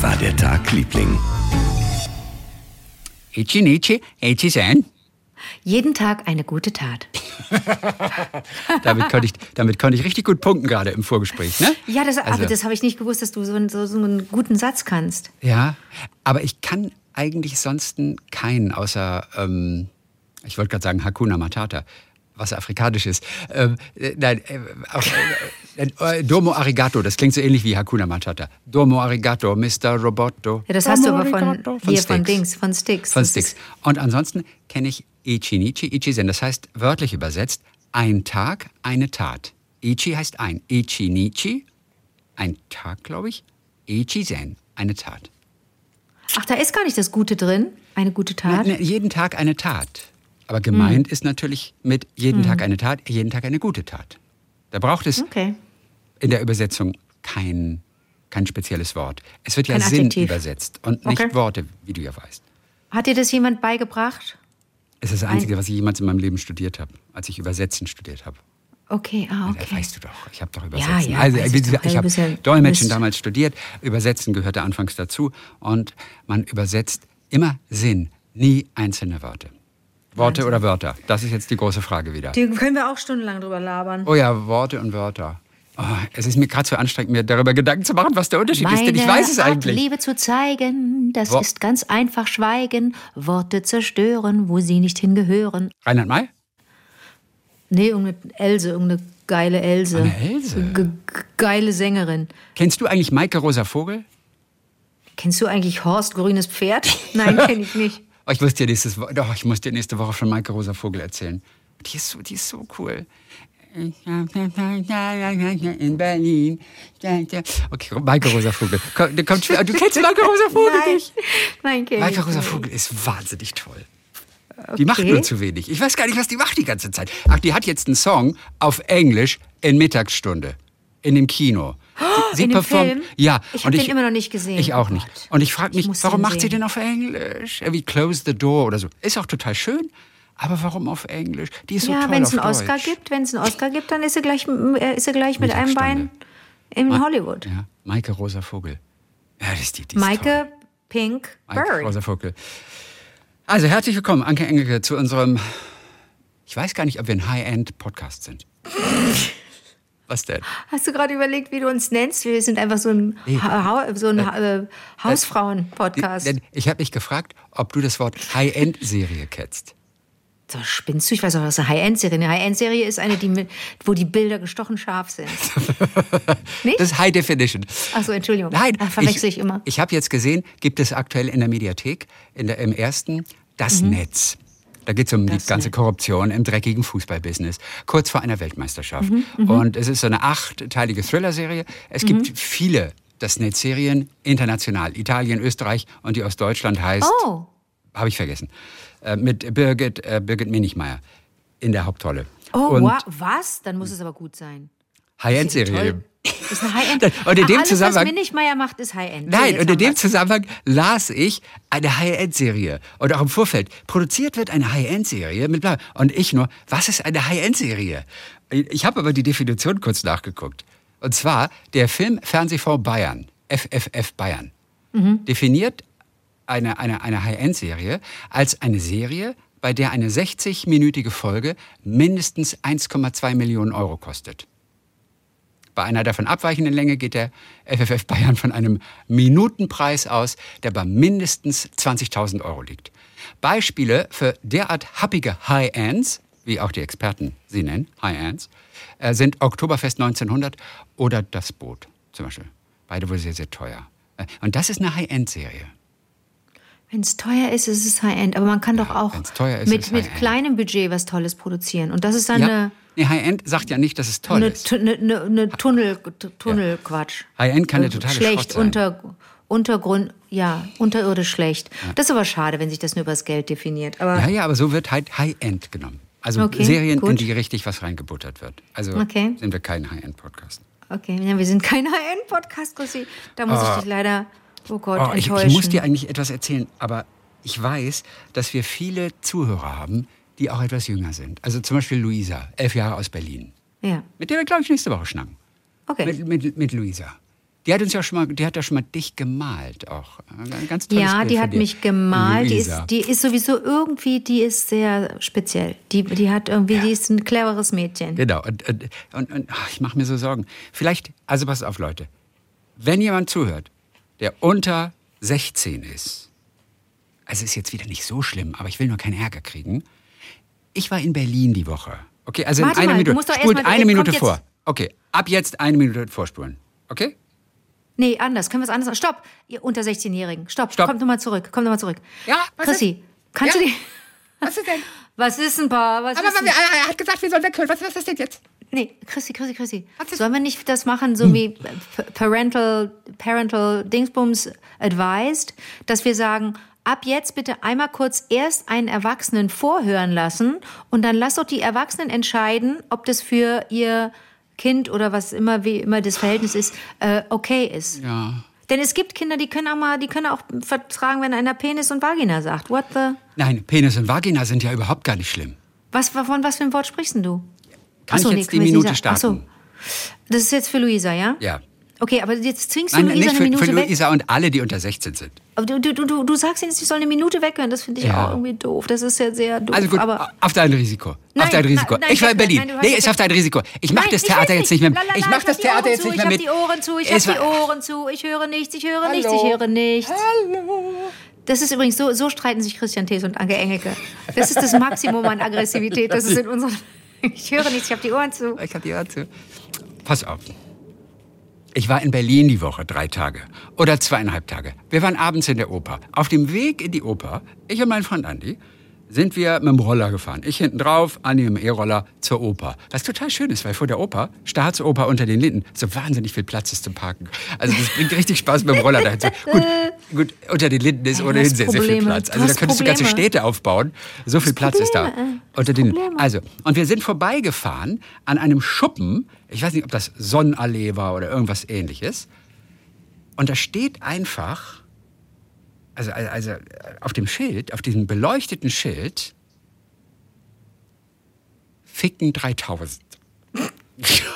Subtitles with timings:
[0.00, 1.18] Wie war der Tag, Liebling?
[3.32, 4.86] Ichi Nichi, Ichi Sen.
[5.62, 7.06] Jeden Tag eine gute Tat.
[8.82, 11.76] damit, konnte ich, damit konnte ich richtig gut punkten gerade im Vorgespräch, ne?
[11.86, 13.98] Ja, das, Also- aber das habe ich nicht gewusst, dass du so, einen- so, so
[13.98, 15.32] einen guten Satz kannst.
[15.42, 15.76] Ja,
[16.24, 17.98] aber ich kann eigentlich sonst
[18.30, 19.90] keinen, außer, ähm,
[20.46, 21.84] ich wollte gerade sagen Hakuna Matata,
[22.40, 23.24] was afrikanisch ist.
[23.52, 24.58] Ähm, äh, nein, äh,
[24.92, 25.04] auch,
[25.76, 28.48] äh, äh, Domo Arigato, das klingt so ähnlich wie Hakuna Matata.
[28.66, 29.96] Domo Arigato, Mr.
[29.96, 30.64] Roboto.
[30.66, 31.78] Ja, das hast du Domo aber von, arigato.
[31.84, 32.24] hier von Sticks.
[32.24, 33.12] Dings, von Sticks.
[33.12, 33.54] Von Sticks.
[33.82, 36.26] Und ansonsten kenne ich Ichi Nichi, Ichi Zen.
[36.26, 39.52] Das heißt wörtlich übersetzt, ein Tag, eine Tat.
[39.80, 40.62] Ichi heißt ein.
[40.68, 41.66] Ichi Nichi,
[42.36, 43.44] ein Tag, glaube ich.
[43.86, 45.30] Ichi Zen, eine Tat.
[46.36, 47.66] Ach, da ist gar nicht das Gute drin.
[47.94, 48.66] Eine gute Tat.
[48.66, 50.09] Ne, jeden Tag eine Tat.
[50.50, 51.12] Aber gemeint Hm.
[51.12, 54.18] ist natürlich mit jeden Tag eine Tat, jeden Tag eine gute Tat.
[54.72, 55.54] Da braucht es Okay.
[56.18, 57.82] in der Übersetzung kein,
[58.30, 59.22] kein spezielles Wort.
[59.44, 60.24] Es wird ja Kein Sinn Adjektiv.
[60.24, 61.32] übersetzt und nicht Okay.
[61.34, 62.42] Worte, wie du ja weißt.
[62.90, 64.38] Hat dir das jemand beigebracht?
[65.00, 67.86] Es ist das Einzige, was ich jemals in meinem Leben studiert habe, als ich Übersetzen
[67.86, 68.36] studiert habe.
[68.88, 69.76] Okay, ah, Das okay.
[69.76, 70.10] weißt du doch.
[70.32, 71.12] Ich habe doch Ja, Übersetzen.
[71.12, 73.54] ja, also, ich, ich ich habe ja- Dolmetschen damals studiert.
[73.82, 75.30] Übersetzen gehörte anfangs dazu.
[75.60, 75.94] Und
[76.26, 79.48] man übersetzt immer Sinn, nie einzelne Worte.
[80.14, 80.94] Worte oder Wörter?
[81.06, 82.32] Das ist jetzt die große Frage wieder.
[82.32, 84.04] Die können wir auch stundenlang drüber labern.
[84.06, 85.40] Oh ja, Worte und Wörter.
[85.78, 88.70] Oh, es ist mir gerade so anstrengend, mir darüber Gedanken zu machen, was der Unterschied
[88.70, 89.76] ist, denn ich weiß es Art, eigentlich.
[89.76, 95.70] Liebe zu zeigen, das Wo- ist ganz einfach Schweigen, Worte zerstören, wo sie nicht hingehören.
[95.86, 96.28] Reinhard May?
[97.70, 99.98] Nee, irgendeine Else, irgendeine geile Else.
[99.98, 100.60] Eine Else?
[100.74, 100.88] Ge-
[101.36, 102.28] geile Sängerin.
[102.56, 104.04] Kennst du eigentlich Maike Rosa Vogel?
[105.16, 106.88] Kennst du eigentlich Horst Grünes Pferd?
[107.14, 108.02] Nein, kenne ich nicht.
[108.30, 111.00] Oh, ich muss dir nächstes doch, ich muss dir nächste Woche von Maike Rosa Vogel
[111.00, 111.42] erzählen.
[111.84, 113.04] Die ist so, die ist so cool.
[113.74, 113.92] In
[115.96, 116.60] Berlin.
[117.70, 118.80] Okay, Maike Rosa Vogel.
[118.94, 119.16] Komm.
[119.16, 121.12] Du kennst Maike Rosa Vogel Nein, nicht?
[121.64, 122.40] nein kenn Maike Rosa.
[122.40, 123.84] Vogel ist wahnsinnig toll.
[124.78, 125.10] Die macht Okay.
[125.10, 125.68] nur zu wenig.
[125.68, 127.10] Ich weiß gar nicht, was die macht die ganze Zeit.
[127.28, 130.54] Ach, die hat jetzt einen Song auf Englisch in Mittagsstunde.
[131.02, 131.74] In dem Kino.
[132.32, 133.02] Sie, in dem Film?
[133.16, 133.40] Ja.
[133.52, 134.58] Ich und hab den immer noch nicht gesehen.
[134.58, 135.06] Ich auch nicht.
[135.30, 137.62] Und ich frage Ich mich, muss warum macht sie den auf Englisch?
[137.66, 138.88] Wie Close the Door oder so.
[139.00, 139.90] Ist auch total schön.
[140.36, 141.50] Aber warum auf Englisch?
[141.68, 142.84] Die ist so ja, toll wenn es auf einen Oscar Deutsch.
[142.84, 145.52] gibt, wenn es einen Oscar gibt, dann ist er gleich, äh, ist er gleich mit
[145.52, 146.10] einem Bein
[146.74, 147.44] in Hollywood.
[147.44, 148.78] Ja, Maike Rosa Vogel.
[149.40, 150.08] Ja, das ist die, die ist toll.
[150.08, 150.52] Maike
[150.88, 151.84] Pink Maike Bird.
[151.84, 152.34] Rosa Vogel.
[153.46, 155.38] Also herzlich willkommen, Anke Engelke, zu unserem.
[156.46, 158.46] Ich weiß gar nicht, ob wir ein High-End-Podcast sind.
[160.10, 160.40] Was denn?
[160.72, 162.24] Hast du gerade überlegt, wie du uns nennst?
[162.24, 164.66] Wir sind einfach so ein, ha ha so ein äh,
[165.04, 166.26] Hausfrauen-Podcast.
[166.26, 169.76] Denn ich habe mich gefragt, ob du das Wort High-End-Serie kennst.
[170.50, 171.14] So, spinnst du?
[171.14, 172.24] Ich weiß auch, was eine High-End-Serie ist.
[172.24, 173.48] Eine High-End-Serie ist eine, die mit,
[173.84, 175.28] wo die Bilder gestochen scharf sind.
[176.64, 176.80] Nicht?
[176.80, 177.64] Das ist High Definition.
[177.94, 178.50] Ach so, Entschuldigung.
[178.50, 179.62] Nein, Ah, verwechsel ich immer.
[179.64, 183.24] Ich habe jetzt gesehen, gibt es aktuell in der Mediathek, in der, im ersten,
[183.58, 184.38] das Netz.
[184.84, 185.36] Da geht es um die Mhm.
[185.36, 185.76] Das ganze Netz.
[185.76, 189.10] Korruption im dreckigen Fußballbusiness, kurz vor einer Weltmeisterschaft.
[189.10, 191.64] Mhm, Und es ist so eine achtteilige Thriller-Serie.
[191.90, 194.96] Es gibt viele das Netz-Serien international.
[194.96, 197.46] Italien, Österreich und die aus Deutschland heißt, Oh,
[197.94, 198.48] habe ich vergessen,
[199.02, 201.00] äh, mit Birgit, äh, Birgit Minichmeier
[201.60, 202.24] in der Hauptrolle.
[202.54, 202.98] oh und wow.
[203.06, 203.60] was?
[203.62, 204.70] Dann muss es aber gut sein.
[205.22, 206.02] High-End-Serie.
[206.22, 207.02] Das ist eine High-End.
[207.26, 209.28] Und in dem alles, Zusammenhang- was Minichmeier macht, ist High-End.
[209.28, 209.96] Nein, und in dem.
[209.96, 212.80] Zusammenhang las ich eine High-End-Serie.
[212.98, 213.68] Und auch im Vorfeld.
[213.86, 215.78] Produziert wird eine High-End-Serie mit bla.
[215.94, 218.04] Und ich nur, was ist eine High-End-Serie?
[218.50, 220.64] Ich habe aber die Definition kurz nachgeguckt.
[221.00, 224.50] Und zwar der Film Fernsehfonds Bayern, FFF Bayern,
[224.92, 225.84] definiert
[226.46, 231.54] eine, eine, eine High-End-Serie als eine Serie, bei der eine 60-minütige Folge
[231.84, 234.46] mindestens 1,2 Millionen Euro kostet.
[235.74, 237.30] Bei einer davon abweichenden Länge geht der
[237.64, 242.90] FFF Bayern von einem Minutenpreis aus, der bei mindestens 20.000 Euro liegt.
[243.40, 248.48] Beispiele für derart happige High-Ends, wie auch die Experten sie nennen, High-Ends,
[248.98, 250.56] äh, sind Oktoberfest 1900
[250.96, 252.46] oder Das Boot zum Beispiel.
[252.88, 253.86] Beide wohl sehr, sehr teuer.
[254.16, 255.66] Äh, Und das ist eine High-End-Serie.
[256.90, 258.36] Wenn es teuer ist, ist es High-End.
[258.36, 261.92] Aber man kann doch auch ist, mit, mit kleinem Budget was Tolles produzieren.
[261.92, 264.46] Und das ist dann Ja, eine, nee, High-End sagt ja nicht, dass es toll eine,
[264.48, 264.72] ist.
[264.72, 265.98] Eine, eine, eine Tunnel,
[266.38, 267.24] Tunnelquatsch.
[267.38, 268.62] High-End kann der Äh, totale Schlecht, Schrott sein.
[268.66, 269.00] unter,
[269.48, 271.70] Untergrund, ja, unterirdisch schlecht.
[271.96, 274.00] Das ist aber schade, wenn sich das nur übers Geld definiert.
[274.00, 276.00] Aber Ja, ja, aber so wird halt High-End genommen.
[276.22, 277.18] Also Okay, Serien, in gut.
[277.20, 278.62] die richtig was reingebuttert wird.
[278.74, 279.34] Also Okay.
[279.38, 280.60] sind wir kein High-End-Podcast.
[280.90, 283.06] okay, ja, wir sind kein High-End-Podcast, Chrissy.
[283.36, 284.26] Da muss ich dich leider,
[284.68, 285.48] oh Gott, Oh, ich, enttäuschen.
[285.48, 287.06] ich muss dir eigentlich etwas erzählen, aber
[287.42, 288.02] ich weiß,
[288.34, 290.06] dass wir viele Zuhörer haben,
[290.40, 291.38] die auch etwas jünger sind.
[291.44, 293.52] Also zum Beispiel Luisa, elf Jahre aus Berlin.
[293.82, 295.36] ja, Mit der wir, glaube ich, nächste Woche schnacken.
[295.86, 296.06] okay.
[296.06, 297.14] Mit, mit, mit Luisa.
[297.66, 300.20] Die hat uns ja schon mal, die hat ja schon mal dich gemalt auch.
[300.30, 302.48] Ein ganz tolles Ja, Bild die hat mich gemalt.
[302.48, 305.76] Die ist, die ist sowieso irgendwie, die ist sehr speziell.
[305.92, 308.16] Die, die hat irgendwie, die ist ein cleveres Mädchen.
[308.16, 308.42] Genau.
[308.42, 310.46] Und, und, und, und ach, ich mache mir so Sorgen.
[310.72, 312.08] Vielleicht, also pass auf, Leute.
[312.78, 313.70] Wenn jemand zuhört,
[314.20, 316.30] der unter 16 ist,
[317.26, 319.84] also ist jetzt wieder nicht so schlimm, aber ich will nur keinen Ärger kriegen.
[320.72, 321.98] Ich war in Berlin die Woche.
[322.26, 323.26] Okay, also Warte in einer mal, du Minute.
[323.32, 324.40] erst Spult mal- eine kommt Minute jetzt- vor.
[324.64, 326.56] Okay, ab jetzt eine Minute vorspulen.
[326.88, 327.16] Okay?
[327.96, 328.48] Nee, anders.
[328.50, 328.96] Können wir es anders machen?
[328.96, 330.48] Stopp, ihr unter 16-Jährigen.
[330.48, 330.86] Stopp, Stopp.
[330.86, 331.48] kommt nochmal zurück.
[331.52, 331.96] Komm nochmal zurück.
[332.26, 333.02] Ja, was Chrissy,
[333.32, 333.60] kannst Ja?
[333.60, 333.74] du die.
[334.40, 334.80] Was ist denn?
[335.16, 336.02] Was ist ein Paar?
[336.02, 337.68] Was Aber ist ein er hat gesagt, wir sollen weghören.
[337.68, 338.40] Was ist das denn jetzt?
[338.70, 339.86] Nee, Chrissy, Chrissy, Chrissy.
[339.98, 341.16] Was ist- Sollen wir nicht das machen, Hm.
[341.16, 345.52] so wie P- Parental, Parental Dingsbums advised,
[345.84, 346.54] dass wir sagen,
[346.84, 350.58] ab jetzt bitte einmal kurz erst einen Erwachsenen vorhören lassen
[350.90, 354.12] und dann lass doch die Erwachsenen entscheiden, ob das für ihr
[354.56, 358.02] Kind oder was immer, wie immer das Verhältnis ist, äh, okay ist.
[358.02, 358.34] Ja.
[358.68, 361.90] Denn es gibt Kinder, die können auch mal, die können auch vertragen, wenn einer Penis
[361.90, 362.70] und Vagina sagt.
[362.70, 363.10] What the?
[363.36, 365.56] Nein, Penis und Vagina sind ja überhaupt gar nicht schlimm.
[365.92, 367.42] Was, von was für ein Wort sprichst denn du?
[368.06, 369.18] Kann Ach so, ich nee, jetzt die können wir Minute starten?
[369.18, 369.40] so.
[370.28, 371.36] Das ist jetzt für Luisa, ja?
[371.40, 371.60] Ja.
[372.02, 373.88] Okay, aber jetzt zwingst du Nein, Luisa nicht eine für, Minute für weg.
[373.88, 375.30] Luisa und alle, die unter 16 sind.
[375.54, 377.68] Aber du, du, du, du sagst ihnen, sie soll eine Minute weghören.
[377.70, 378.26] Das finde ich Ja.
[378.26, 378.86] auch irgendwie doof.
[378.86, 379.76] Das ist ja sehr doof.
[379.76, 381.16] Also gut, aber auf dein Risiko.
[381.34, 381.98] Nein, auf dein Risiko.
[381.98, 382.62] nein, ich war in Berlin.
[382.66, 383.60] nein, nee, ist auf dein Risiko.
[383.82, 384.90] Ich mache das Theater jetzt nicht mehr.
[384.90, 386.40] Lalala, ich mache das Theater jetzt zu, nicht mehr mit.
[386.40, 388.08] Ich habe die Ohren zu, ich habe die Ohren zu.
[388.08, 389.42] Ich höre nichts, ich höre nichts, Hallo.
[389.44, 390.10] ich höre nichts.
[390.10, 390.94] Hallo.
[391.44, 393.94] Das ist übrigens, so, so streiten sich Christian Thees und Anke Engelke.
[394.36, 396.12] Das ist das Maximum an Aggressivität.
[396.12, 396.76] Das ist in unseren...
[397.22, 398.56] Ich höre nichts, ich habe die Ohren zu.
[398.64, 399.28] Ich habe die Ohren zu.
[400.04, 400.40] Pass auf.
[401.74, 403.40] Ich war in Berlin die Woche, drei Tage.
[403.76, 404.74] Oder zweieinhalb Tage.
[404.90, 406.00] Wir waren abends in der Oper.
[406.12, 408.58] Auf dem Weg in die Oper, ich und mein Freund Andi,
[409.08, 410.42] sind wir mit dem Roller gefahren.
[410.44, 412.76] Ich hinten drauf, Andi im E-Roller zur Oper.
[412.90, 416.44] Was total schön ist, weil vor der Oper, Staatsoper unter den Linden, so wahnsinnig viel
[416.44, 417.28] Platz ist zum Parken.
[417.58, 419.18] Also das bringt richtig Spaß mit dem Roller dahin.
[419.50, 419.62] Gut,
[420.14, 422.06] gut, unter den Linden ist ohnehin sehr, sehr viel Probleme.
[422.06, 422.30] Platz.
[422.30, 423.22] Also da könntest du ganze Probleme.
[423.22, 423.92] Städte aufbauen.
[424.26, 425.08] So viel Platz ist da.
[425.08, 425.58] Probleme, äh.
[425.58, 426.18] Unter den Probleme.
[426.18, 429.28] Also, und wir sind vorbeigefahren an einem Schuppen.
[429.50, 432.28] Ich weiß nicht, ob das Sonnenallee war oder irgendwas ähnliches.
[433.36, 434.82] Und da steht einfach,
[435.94, 436.54] also, also
[437.00, 439.34] auf dem Schild, auf diesem beleuchteten Schild,
[441.84, 443.00] Ficken 3000.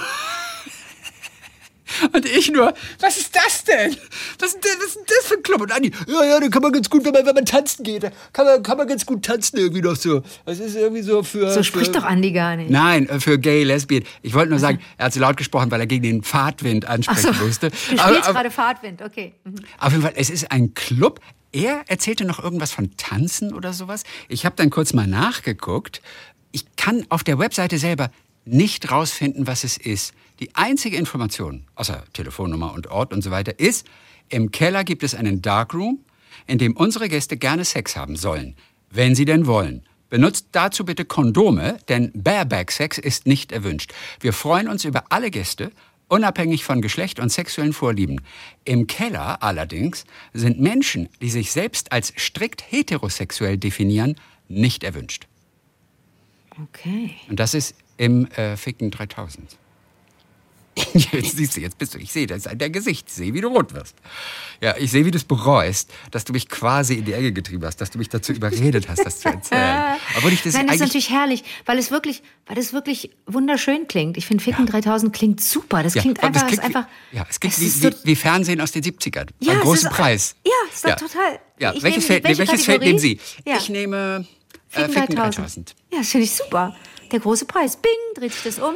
[2.12, 3.96] Und ich nur, was ist das denn?
[4.38, 5.60] Was ist denn, was ist das für ein Club?
[5.62, 8.02] Und Andi, ja, ja, da kann man ganz gut, wenn man, wenn man tanzen geht,
[8.04, 10.22] da kann man, kann man ganz gut tanzen irgendwie noch so.
[10.44, 11.48] Das ist irgendwie so für...
[11.50, 12.70] So für, spricht doch Andi gar nicht.
[12.70, 14.04] Nein, äh, für Gay, Lesbian.
[14.22, 16.90] Ich wollte nur sagen, er hat so laut gesprochen, weil er gegen den Fahrtwind Ach
[16.94, 17.70] ansprechen so, musste.
[17.70, 19.34] du Aber- spielst aber- gerade Fahrtwind, okay.
[19.44, 19.54] Mhm.
[19.78, 21.20] auf jeden Fall, es ist ein Club.
[21.52, 24.02] Er erzählte noch irgendwas von Tanzen oder sowas.
[24.28, 26.02] Ich habe dann kurz mal nachgeguckt.
[26.50, 28.10] Ich kann auf der Webseite selber
[28.44, 30.14] nicht rausfinden, was es ist.
[30.40, 33.86] Die einzige Information, außer Telefonnummer und Ort und so weiter, ist,
[34.28, 36.00] im Keller gibt es einen Darkroom,
[36.46, 38.56] in dem unsere Gäste gerne Sex haben sollen,
[38.90, 39.82] wenn sie denn wollen.
[40.10, 43.92] Benutzt dazu bitte Kondome, denn Bareback-Sex ist nicht erwünscht.
[44.20, 45.72] Wir freuen uns über alle Gäste,
[46.08, 48.20] unabhängig von Geschlecht und sexuellen Vorlieben.
[48.64, 54.16] Im Keller allerdings sind Menschen, die sich selbst als strikt heterosexuell definieren,
[54.48, 55.26] nicht erwünscht.
[56.62, 57.10] Okay.
[57.28, 59.56] Und das ist im äh, Ficken 3000.
[60.94, 63.40] Jetzt siehst du, jetzt bist du, ich sehe das an dein Gesicht, ich sehe, wie
[63.40, 63.94] du rot wirst.
[64.60, 67.64] Ja, ich sehe, wie du es bereust, dass du mich quasi in die Ecke getrieben
[67.64, 69.94] hast, dass du mich dazu überredet hast, das zu erzählen.
[70.16, 73.86] Obwohl ich das Nein, das ist natürlich herrlich, weil es wirklich, weil es wirklich wunderschön
[73.86, 74.16] klingt.
[74.16, 75.84] Ich finde Ficken 3000 klingt super.
[75.84, 76.86] Das klingt und einfach, ist klingt einfach.
[77.12, 79.28] wie, ja, es klingt wie, wie, wie Fernsehen aus den 70ern.
[79.38, 80.34] Ja, Beim es großen ist- Preis.
[80.44, 83.20] ja, ist doch total- Ja, Ich welches, nehme- Feld, welche welches Feld nehmen Sie?
[83.46, 83.58] Ja.
[83.58, 84.26] Ich nehme
[84.76, 85.36] äh, Ficken Ficken 3000.
[85.36, 85.74] 3000.
[85.92, 86.74] Ja, das finde ich super.
[87.12, 87.76] Der große Preis.
[87.76, 88.74] Bing, dreht sich das um.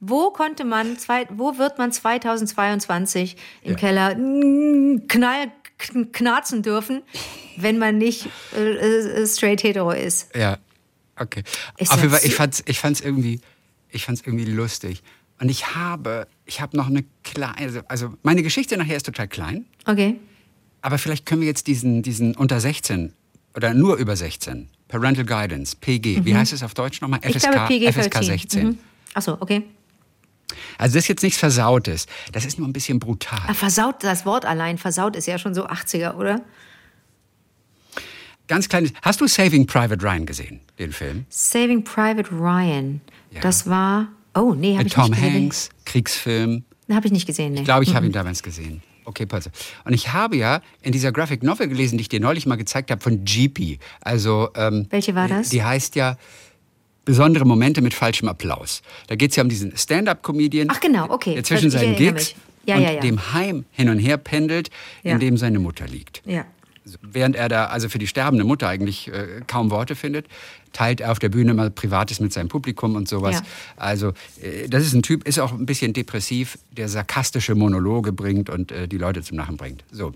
[0.00, 3.76] Wo konnte man, zwei, wo wird man 2022 im Ja.
[3.76, 7.02] Keller knall, kn- knarzen dürfen,
[7.56, 8.72] wenn man nicht äh,
[9.22, 10.34] äh, straight hetero ist?
[10.34, 10.58] Ja,
[11.18, 11.44] okay.
[11.78, 13.40] Ist Auf jeden Fall, ich fand's, ich fand's irgendwie,
[13.90, 15.02] ich fand's irgendwie lustig.
[15.40, 19.28] Und ich habe, ich habe noch eine kleine, also, also meine Geschichte nachher ist total
[19.28, 20.16] klein, Okay.
[20.82, 23.12] aber vielleicht können wir jetzt diesen, diesen unter 16
[23.56, 27.18] oder nur über 16, Parental Guidance, PG, wie heißt es auf Deutsch nochmal?
[27.24, 27.30] Mhm.
[27.30, 28.24] Ich FSK, glaube PG FSK 13.
[28.24, 28.66] 16.
[28.66, 28.78] Mhm.
[29.14, 29.62] Achso, okay.
[30.76, 33.40] Also das ist jetzt nichts Versautes, das ist nur ein bisschen brutal.
[33.46, 36.42] Ah, versaut, das Wort allein, versaut ist ja schon so 80er, oder?
[38.48, 41.24] Ganz kleines, hast du Saving Private Ryan gesehen, den Film?
[41.30, 43.00] Saving Private Ryan.
[43.30, 43.40] Ja.
[43.40, 44.08] Das war.
[44.34, 45.34] Oh, nee, habe ich Tom nicht gesehen.
[45.34, 46.64] Hanks, Kriegsfilm.
[46.90, 47.60] Habe ich nicht gesehen, nee.
[47.60, 48.82] Ich glaube, ich habe ihn damals gesehen.
[49.04, 49.50] Okay, pass.
[49.84, 52.90] Und ich habe ja in dieser Graphic Novel gelesen, die ich dir neulich mal gezeigt
[52.90, 53.78] habe, von GP.
[54.00, 55.48] Also, ähm, Welche war das?
[55.48, 56.16] Die, heißt ja
[57.04, 58.80] Besondere Momente mit falschem Applaus.
[59.08, 60.68] Da geht es ja um diesen Stand-Up-Comedian.
[60.70, 61.34] Ach, genau, okay.
[61.34, 62.34] Der zwischen seinen Gigs.
[62.64, 63.00] Ja, und ja, ja.
[63.00, 64.70] dem Heim hin und her pendelt,
[65.02, 66.22] in dem seine Mutter liegt.
[66.24, 66.44] Ja.
[67.00, 70.26] Während er da also für die sterbende Mutter eigentlich äh, kaum Worte findet,
[70.72, 73.36] teilt er auf der Bühne mal Privates mit seinem Publikum und sowas.
[73.36, 73.42] Ja.
[73.76, 74.12] Also
[74.42, 78.72] äh, das ist ein Typ, ist auch ein bisschen depressiv, der sarkastische Monologe bringt und
[78.72, 79.84] äh, die Leute zum Lachen bringt.
[79.90, 80.12] So.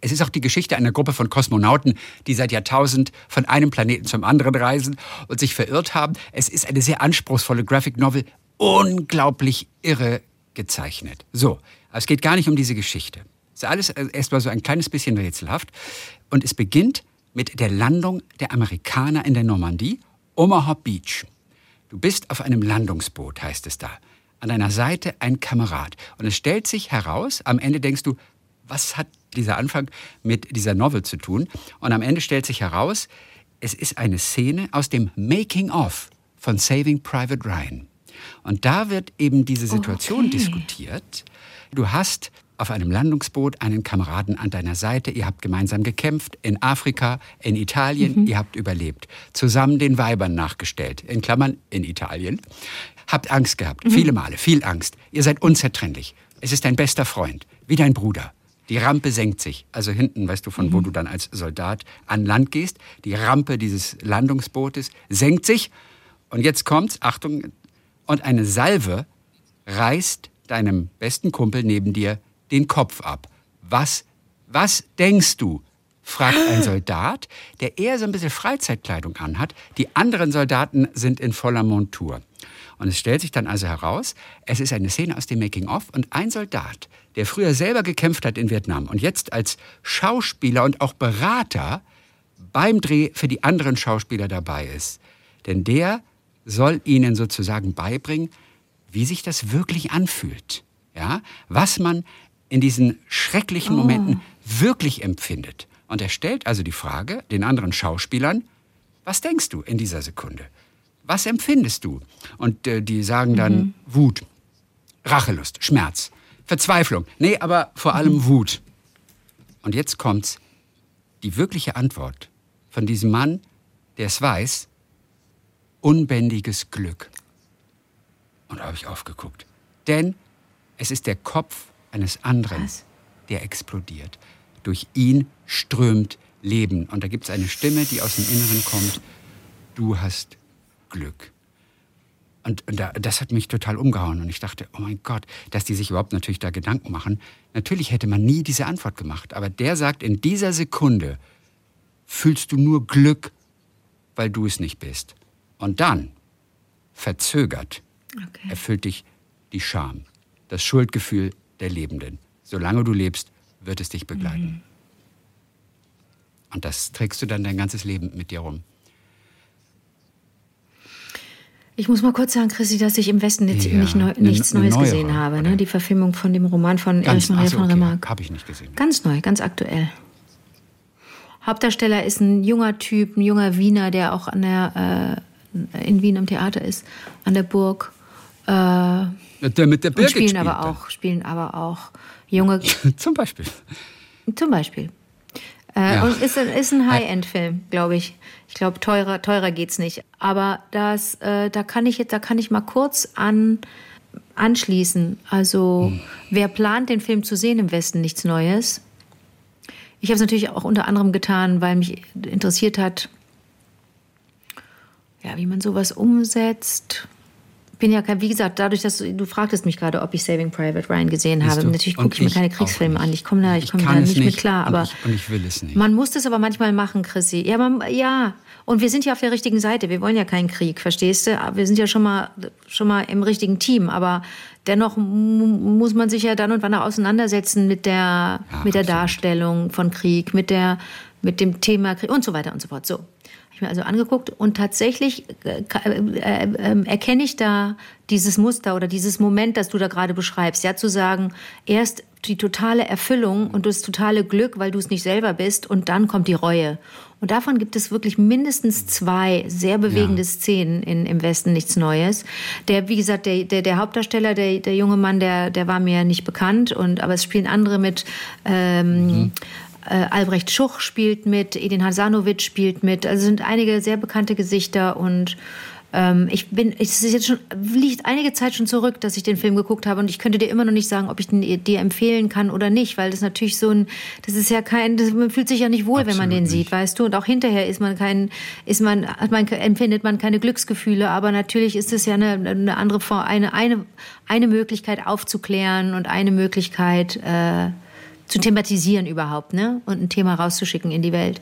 [0.00, 1.94] Es ist auch die Geschichte einer Gruppe von Kosmonauten,
[2.26, 4.96] die seit Jahrtausend von einem Planeten zum anderen reisen
[5.26, 6.14] und sich verirrt haben.
[6.30, 8.24] Es ist eine sehr anspruchsvolle Graphic Novel,
[8.58, 10.22] unglaublich irre
[10.54, 11.24] gezeichnet.
[11.32, 11.58] So,
[11.92, 13.22] es geht gar nicht um diese Geschichte.
[13.58, 15.70] Es ist alles erstmal so ein kleines bisschen rätselhaft.
[16.30, 17.02] Und es beginnt
[17.34, 19.98] mit der Landung der Amerikaner in der Normandie,
[20.36, 21.26] Omaha Beach.
[21.88, 23.90] Du bist auf einem Landungsboot, heißt es da.
[24.38, 25.96] An deiner Seite ein Kamerad.
[26.18, 28.16] Und es stellt sich heraus, am Ende denkst du,
[28.68, 29.90] was hat dieser Anfang
[30.22, 31.48] mit dieser Novel zu tun?
[31.80, 33.08] Und am Ende stellt sich heraus,
[33.58, 37.88] es ist eine Szene aus dem Making of von Saving Private Ryan.
[38.44, 40.30] Und da wird eben diese Situation Okay.
[40.30, 41.24] diskutiert.
[41.72, 45.12] Du hast auf einem Landungsboot einen Kameraden an deiner Seite.
[45.12, 48.26] Ihr habt gemeinsam gekämpft in Afrika, in Italien.
[48.26, 49.06] Ihr habt überlebt.
[49.32, 51.02] Zusammen den Weibern nachgestellt.
[51.02, 52.40] In Klammern in Italien.
[53.06, 53.84] Habt Angst gehabt.
[53.90, 54.36] Viele Male.
[54.36, 54.96] Viel Angst.
[55.12, 56.14] Ihr seid unzertrennlich.
[56.40, 57.46] Es ist dein bester Freund.
[57.66, 58.32] Wie dein Bruder.
[58.68, 59.64] Die Rampe senkt sich.
[59.72, 62.78] Also hinten, weißt du, von wo du dann als Soldat an Land gehst.
[63.04, 65.70] Die Rampe dieses Landungsbootes senkt sich.
[66.28, 66.98] Und jetzt kommt's.
[67.00, 67.44] Achtung.
[68.04, 69.06] Und eine Salve
[69.66, 72.18] reißt deinem besten Kumpel neben dir
[72.50, 73.28] den Kopf ab.
[73.62, 74.04] Was,
[74.46, 75.62] was denkst du?
[76.02, 77.28] fragt ein Soldat,
[77.60, 79.54] der eher so ein bisschen Freizeitkleidung anhat.
[79.76, 82.22] Die anderen Soldaten sind in voller Montur.
[82.78, 84.14] Und es stellt sich dann also heraus,
[84.46, 88.38] es ist eine Szene aus dem Making-of und ein Soldat, der früher selber gekämpft hat
[88.38, 91.82] in Vietnam und jetzt als Schauspieler und auch Berater
[92.52, 95.00] beim Dreh für die anderen Schauspieler dabei ist.
[95.46, 96.02] Denn der
[96.44, 98.30] soll ihnen sozusagen beibringen,
[98.90, 100.64] wie sich das wirklich anfühlt.
[100.94, 101.20] Ja?
[101.48, 102.04] Was man
[102.48, 105.66] in diesen schrecklichen Momenten wirklich empfindet.
[105.86, 108.44] Und er stellt also die Frage den anderen Schauspielern,
[109.04, 110.46] was denkst du in dieser Sekunde?
[111.04, 112.00] Was empfindest du?
[112.36, 114.22] Und äh, die sagen dann Wut,
[115.04, 116.10] Rachelust, Schmerz,
[116.44, 117.06] Verzweiflung.
[117.18, 118.60] Nee, aber vor allem Wut.
[119.62, 120.38] Und jetzt kommt's.
[121.22, 122.28] Die wirkliche Antwort
[122.70, 123.40] von diesem Mann,
[123.96, 124.68] der es weiß,
[125.80, 127.10] unbändiges Glück.
[128.48, 129.46] Und da habe ich aufgeguckt.
[129.86, 130.14] Denn
[130.76, 131.66] es ist der Kopf
[131.98, 132.84] eines anderen, Was?
[133.28, 134.18] der explodiert.
[134.62, 136.86] Durch ihn strömt Leben.
[136.86, 139.00] Und da gibt es eine Stimme, die aus dem Inneren kommt.
[139.74, 140.36] Du hast
[140.88, 141.32] Glück.
[142.44, 144.20] Und, und da, das hat mich total umgehauen.
[144.20, 147.20] Und ich dachte, oh mein Gott, dass die sich überhaupt natürlich da Gedanken machen.
[147.54, 149.34] Natürlich hätte man nie diese Antwort gemacht.
[149.34, 151.18] Aber der sagt, in dieser Sekunde
[152.06, 153.32] fühlst du nur Glück,
[154.16, 155.14] weil du es nicht bist.
[155.58, 156.12] Und dann,
[156.92, 157.82] verzögert,
[158.16, 158.48] Okay.
[158.48, 159.04] erfüllt dich
[159.52, 160.04] die Scham,
[160.48, 162.18] das Schuldgefühl der Lebenden.
[162.42, 164.62] Solange du lebst, wird es dich begleiten.
[166.54, 168.62] Und das trägst du dann dein ganzes Leben mit dir rum.
[171.76, 174.52] Ich muss mal kurz sagen, Chrissy, dass ich im Westen jetzt Ja, nicht neu, nichts
[174.52, 175.42] eine Neues neuere, gesehen habe.
[175.42, 175.56] Ne?
[175.56, 178.08] Die Verfilmung von dem Roman von Erich Maria von okay, Remarque.
[178.08, 178.74] Habe ich nicht gesehen.
[178.74, 179.88] Ganz neu, ganz aktuell.
[181.46, 185.22] Hauptdarsteller ist ein junger Typ, ein junger Wiener, der auch an der,
[185.54, 186.84] äh, in Wien am Theater ist,
[187.24, 187.92] an der Burg.
[188.46, 189.04] Äh,
[189.40, 191.90] Der mit der und Birgit spielen spielt aber auch, spielen aber auch
[192.28, 192.60] junge.
[192.96, 193.44] Zum Beispiel.
[194.34, 194.90] zum Beispiel.
[195.76, 196.04] Äh, Ja.
[196.04, 198.16] Und ist, ein- ist ein High-End-Film, glaube ich.
[198.48, 200.02] Ich glaube, teurer, teurer geht's nicht.
[200.18, 203.58] Aber das, äh, da kann ich jetzt, da kann ich mal kurz an,
[204.34, 205.18] anschließen.
[205.30, 205.92] Also,
[206.30, 208.80] wer plant, den Film zu sehen im Westen, nichts Neues.
[210.00, 213.08] Ich habe es natürlich auch unter anderem getan, weil mich interessiert hat,
[215.22, 217.08] ja, wie man sowas umsetzt.
[217.78, 220.50] Bin ja kein, wie gesagt, dadurch, dass du, du fragtest mich gerade, ob ich Saving
[220.50, 221.60] Private Ryan gesehen habe.
[221.62, 221.68] Du?
[221.70, 223.02] Natürlich Und gucke ich mir keine Kriegsfilme nicht.
[223.04, 223.12] an.
[223.12, 224.66] Ich komme da, ich Ich komme da es nicht, mit nicht klar.
[224.66, 225.76] und Aber ich- und ich will es nicht.
[225.76, 227.46] Man muss das aber manchmal machen, Chrissy.
[227.46, 228.34] Ja, man, ja.
[228.64, 229.88] Und wir sind ja auf der richtigen Seite.
[229.90, 231.38] Wir wollen ja keinen Krieg, verstehst du?
[231.54, 232.30] Wir sind ja schon mal,
[232.66, 233.88] schon mal im richtigen Team.
[233.90, 234.22] Aber
[234.66, 238.74] dennoch mu- muss man sich ja dann und wann auch auseinandersetzen mit der, Ja, mit
[238.74, 238.88] der absolut.
[238.88, 240.78] Darstellung von Krieg, mit der,
[241.22, 242.86] mit dem Thema Krieg und so weiter und so fort.
[242.86, 242.98] So.
[243.58, 247.76] Ich mir also angeguckt und tatsächlich äh, äh, äh, erkenne ich da
[248.08, 250.62] dieses Muster oder dieses Moment, das du da gerade beschreibst.
[250.62, 251.32] Ja, zu sagen,
[251.66, 255.88] erst die totale Erfüllung und das totale Glück, weil du es nicht selber bist und
[255.88, 256.78] dann kommt die Reue.
[257.20, 260.28] Und davon gibt es wirklich mindestens zwei sehr bewegende Ja.
[260.28, 262.24] Szenen in, im Westen, nichts Neues.
[262.68, 266.04] Der, wie gesagt, der, der, der Hauptdarsteller, der, der junge Mann, der, der war mir
[266.04, 268.04] nicht bekannt, und, aber es spielen andere mit.
[268.44, 269.32] Ähm,
[269.88, 273.06] äh, Albrecht Schuch spielt mit, Edin Hasanovic spielt mit.
[273.06, 275.36] Also sind einige sehr bekannte Gesichter und
[275.90, 279.38] Ähm, ich bin, es ist jetzt schon, liegt einige Zeit schon zurück, dass ich den
[279.38, 281.78] Film geguckt habe und ich könnte dir immer noch nicht sagen, ob ich den dir
[281.78, 283.86] empfehlen kann oder nicht, weil das natürlich so ein,
[284.26, 286.42] das ist ja kein, das, man fühlt sich ja nicht wohl, Absolut wenn man den
[286.42, 286.52] nicht.
[286.52, 288.28] sieht, weißt du, und auch hinterher ist man kein,
[288.66, 292.76] ist man, hat man, empfindet man keine Glücksgefühle, aber natürlich ist es ja eine, eine
[292.76, 293.86] andere Form, eine, eine,
[294.26, 297.70] eine Möglichkeit aufzuklären und eine Möglichkeit, äh,
[298.28, 299.80] zu thematisieren überhaupt, ne?
[299.86, 301.40] Und ein Thema rauszuschicken in die Welt.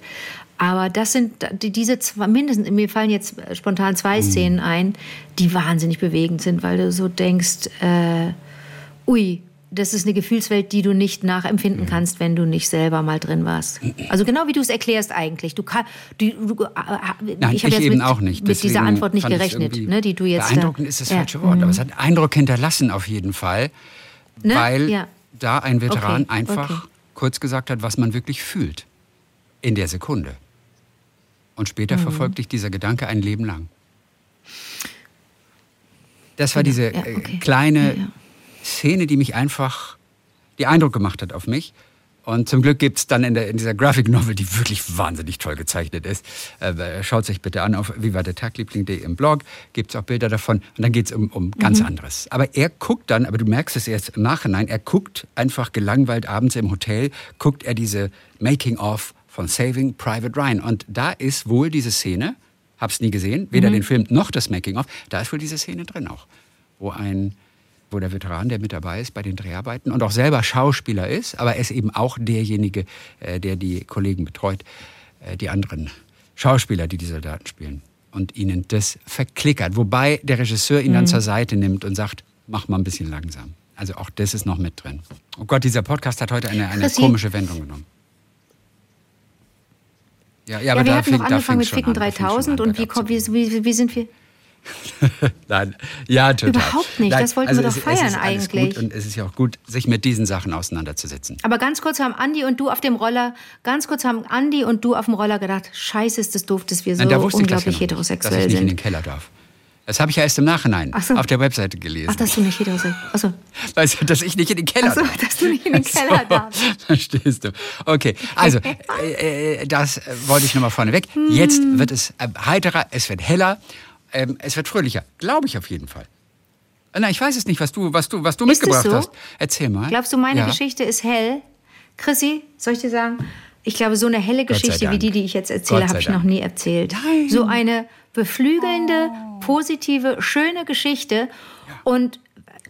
[0.58, 4.22] Aber das sind diese zwei, mindestens, mir fallen jetzt spontan zwei mhm.
[4.22, 4.94] Szenen ein,
[5.38, 8.32] die wahnsinnig bewegend sind, weil du so denkst, äh,
[9.06, 11.88] ui, das ist eine Gefühlswelt, die du nicht nachempfinden mhm.
[11.88, 13.80] kannst, wenn du nicht selber mal drin warst.
[14.08, 15.54] Also genau wie du es erklärst eigentlich.
[15.54, 15.84] Du kann,
[16.18, 16.68] du, du, äh,
[17.38, 18.46] Nein, ich habe jetzt mit, auch nicht.
[18.46, 20.48] mit dieser Antwort nicht gerechnet, ne, die du jetzt.
[20.48, 21.16] Beeindruckend ist das ja.
[21.16, 23.70] falsche Wort, aber es hat Eindruck hinterlassen auf jeden Fall,
[24.42, 24.54] ne?
[24.54, 25.08] weil ja.
[25.38, 26.32] Da ein Veteran okay.
[26.32, 26.88] einfach okay.
[27.14, 28.86] kurz gesagt hat, was man wirklich fühlt
[29.62, 30.36] in der Sekunde.
[31.54, 32.02] Und später mhm.
[32.02, 33.68] verfolgt dich dieser Gedanke ein Leben lang.
[36.36, 37.38] Das war diese ja, äh, okay.
[37.38, 38.08] kleine ja,
[38.62, 39.96] Szene, die mich einfach,
[40.58, 41.72] die Eindruck gemacht hat auf mich.
[42.26, 45.38] Und zum Glück gibt es dann in, der, in dieser Graphic Novel, die wirklich wahnsinnig
[45.38, 46.26] toll gezeichnet ist,
[46.58, 50.82] äh, schaut sich bitte an auf vivadertagliebling.de im Blog, gibt es auch Bilder davon und
[50.82, 51.86] dann geht es um, um ganz mhm.
[51.86, 52.26] anderes.
[52.30, 56.28] Aber er guckt dann, aber du merkst es erst im Nachhinein, er guckt einfach gelangweilt
[56.28, 60.60] abends im Hotel, guckt er diese Making-of von Saving Private Ryan.
[60.60, 62.34] Und da ist wohl diese Szene,
[62.78, 63.74] hab's nie gesehen, weder mhm.
[63.74, 66.26] den Film noch das Making-of, da ist wohl diese Szene drin auch,
[66.80, 67.36] wo ein
[67.90, 71.38] wo der Veteran, der mit dabei ist bei den Dreharbeiten und auch selber Schauspieler ist,
[71.38, 72.84] aber er ist eben auch derjenige,
[73.20, 74.64] äh, der die Kollegen betreut,
[75.20, 75.90] äh, die anderen
[76.34, 79.76] Schauspieler, die die Soldaten spielen und ihnen das verklickert.
[79.76, 80.94] Wobei der Regisseur ihn mhm.
[80.94, 83.54] dann zur Seite nimmt und sagt, mach mal ein bisschen langsam.
[83.76, 85.00] Also auch das ist noch mit drin.
[85.38, 87.84] Oh Gott, dieser Podcast hat heute eine, eine komische Wendung genommen.
[90.48, 93.32] Ja, ja, aber ja wir hatten fing, noch angefangen mit Ficken 3000 und wie, wie,
[93.32, 94.06] wie, wie sind wir?
[95.48, 95.76] Nein,
[96.08, 96.50] ja, total.
[96.50, 98.78] Überhaupt nicht, Nein, das wollten also wir doch es, feiern es eigentlich.
[98.78, 101.36] und es ist ja auch gut, sich mit diesen Sachen auseinanderzusetzen.
[101.42, 104.84] Aber ganz kurz haben Andi und du auf dem Roller, ganz kurz haben Andi und
[104.84, 107.76] du auf dem Roller gedacht, scheiße ist das doof, dass wir so Nein, da unglaublich
[107.76, 108.44] ja heterosexuell sind.
[108.44, 109.30] Dass ich nicht in den Keller darf.
[109.86, 111.14] Das habe ich ja erst im Nachhinein so.
[111.14, 112.08] auf der Webseite gelesen.
[112.10, 113.32] Ach, dass du nicht heterosexuell Achso.
[113.74, 115.16] Weißt du, dass ich nicht in den Keller Ach so, darf.
[115.18, 116.60] dass du nicht in den Keller so, darfst.
[116.86, 117.52] Verstehst du.
[117.84, 121.06] Okay, also, äh, äh das wollte ich nochmal vorne weg.
[121.12, 121.30] Hm.
[121.30, 123.60] Jetzt wird es äh, heiterer, es wird heller,
[124.16, 125.04] ähm, es wird fröhlicher.
[125.18, 126.06] Glaube ich auf jeden Fall.
[126.92, 128.94] Äh, nein, ich weiß es nicht, was du, was du, was du mitgebracht so?
[128.94, 129.10] hast.
[129.38, 129.88] Erzähl mal.
[129.88, 130.46] Glaubst du, meine ja.
[130.46, 131.42] Geschichte ist hell?
[131.96, 133.18] Chrissy, soll ich dir sagen?
[133.62, 136.22] Ich glaube, so eine helle Geschichte wie die, die ich jetzt erzähle, habe ich noch
[136.22, 136.94] nie erzählt.
[137.04, 137.28] Nein.
[137.28, 139.40] So eine beflügelnde, oh.
[139.40, 141.14] positive, schöne Geschichte.
[141.14, 141.28] Ja.
[141.84, 142.20] Und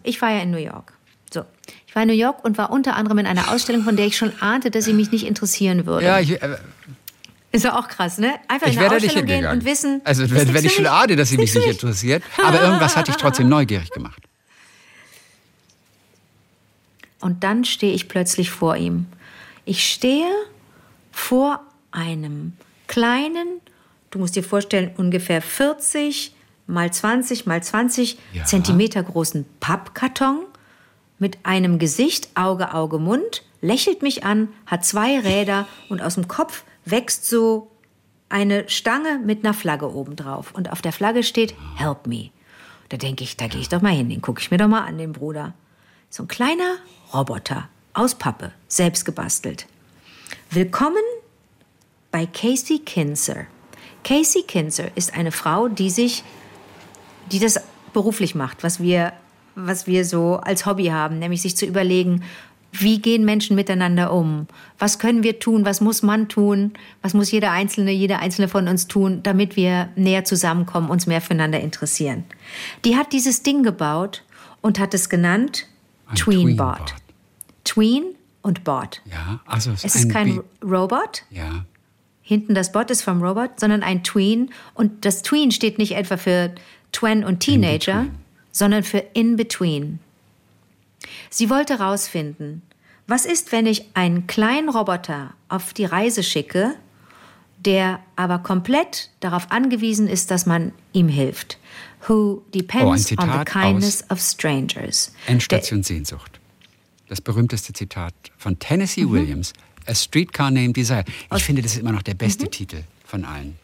[0.03, 0.93] ich war ja in New York.
[1.31, 1.43] So.
[1.85, 4.17] Ich war in New York und war unter anderem in einer Ausstellung, von der ich
[4.17, 6.05] schon ahnte, dass sie mich nicht interessieren würde.
[6.05, 6.57] Ja, ich, äh,
[7.51, 8.35] ist ja auch krass, ne?
[8.47, 10.01] Einfach ich in eine Ausstellung gehen und wissen.
[10.03, 13.15] Also wenn, wenn ich schon ahne, dass sie mich nicht interessiert, aber irgendwas hat dich
[13.15, 14.21] trotzdem neugierig gemacht.
[17.19, 19.07] Und dann stehe ich plötzlich vor ihm.
[19.65, 20.29] Ich stehe
[21.11, 22.53] vor einem
[22.87, 23.59] kleinen,
[24.11, 26.35] du musst dir vorstellen, ungefähr 40
[26.67, 28.43] mal 20 mal 20 ja.
[28.43, 30.45] Zentimeter großen Pappkarton
[31.17, 36.27] mit einem Gesicht, Auge, Auge, Mund, lächelt mich an, hat zwei Räder und aus dem
[36.27, 37.71] Kopf wächst so
[38.29, 40.53] eine Stange mit einer Flagge oben drauf.
[40.53, 42.29] Und auf der Flagge steht Help me.
[42.89, 44.85] Da denke ich, da gehe ich doch mal hin, den gucke ich mir doch mal
[44.85, 45.53] an, den Bruder.
[46.09, 46.77] So ein kleiner
[47.13, 49.67] Roboter aus Pappe, selbst gebastelt.
[50.49, 51.03] Willkommen
[52.11, 53.47] bei Casey Kinzer.
[54.03, 56.23] Casey Kinzer ist eine Frau, die sich,
[57.31, 57.59] die das
[57.91, 59.13] beruflich macht, was wir,
[59.55, 62.23] was wir so als Hobby haben, nämlich sich zu überlegen,
[62.71, 64.47] wie gehen Menschen miteinander um?
[64.77, 65.65] Was können wir tun?
[65.65, 66.73] Was muss man tun?
[67.01, 71.21] Was muss jeder Einzelne, jeder Einzelne von uns tun, damit wir näher zusammenkommen, uns mehr
[71.21, 72.25] füreinander interessieren?
[72.85, 74.23] Die hat dieses Ding gebaut
[74.61, 75.67] und hat es genannt
[76.15, 76.95] Tweenbot.
[77.63, 79.01] Tween und Bot.
[79.05, 81.23] Ja, also es ist kein Robot.
[81.29, 81.65] Ja.
[82.21, 84.51] Hinten das Bot ist vom Robot, sondern ein Tween.
[84.73, 86.53] Und das Tween steht nicht etwa für
[86.91, 88.07] Twen und Teenager,
[88.51, 89.99] sondern für In Between.
[91.29, 92.61] Sie wollte herausfinden,
[93.07, 96.75] was ist, wenn ich einen kleinen Roboter auf die Reise schicke,
[97.57, 101.57] der aber komplett darauf angewiesen ist, dass man ihm hilft.
[102.07, 105.11] Who depends oh, on the kindness of strangers.
[105.25, 106.39] Endstation Sehnsucht.
[107.09, 109.11] Das berühmteste Zitat von Tennessee mhm.
[109.11, 109.53] Williams,
[109.87, 111.05] A Streetcar Named Desire.
[111.07, 112.51] Ich Aus, finde, das ist immer noch der beste mhm.
[112.51, 113.57] Titel von allen.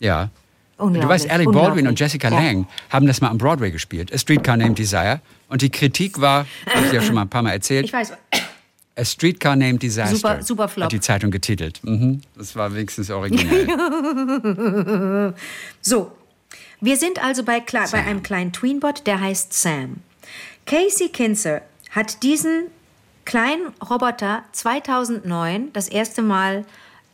[0.00, 0.30] Ja.
[0.78, 2.34] Du weißt, Alec Baldwin und Jessica ja.
[2.34, 5.20] Lange haben das mal am Broadway gespielt, A Streetcar Named Desire.
[5.48, 7.84] Und die Kritik war, habe ich ja schon mal ein paar Mal erzählt.
[7.84, 8.12] Ich weiß.
[8.98, 10.16] A Streetcar Named Disaster.
[10.16, 10.86] Super, super Flop.
[10.86, 11.84] Hat die Zeitung getitelt.
[11.84, 12.22] Mhm.
[12.36, 13.66] Das war wenigstens originell.
[15.80, 16.12] so.
[16.80, 19.96] Wir sind also bei, bei einem kleinen Tweenbot, der heißt Sam.
[20.66, 22.66] Casey Kinzer hat diesen
[23.24, 26.64] kleinen Roboter 2009 das erste Mal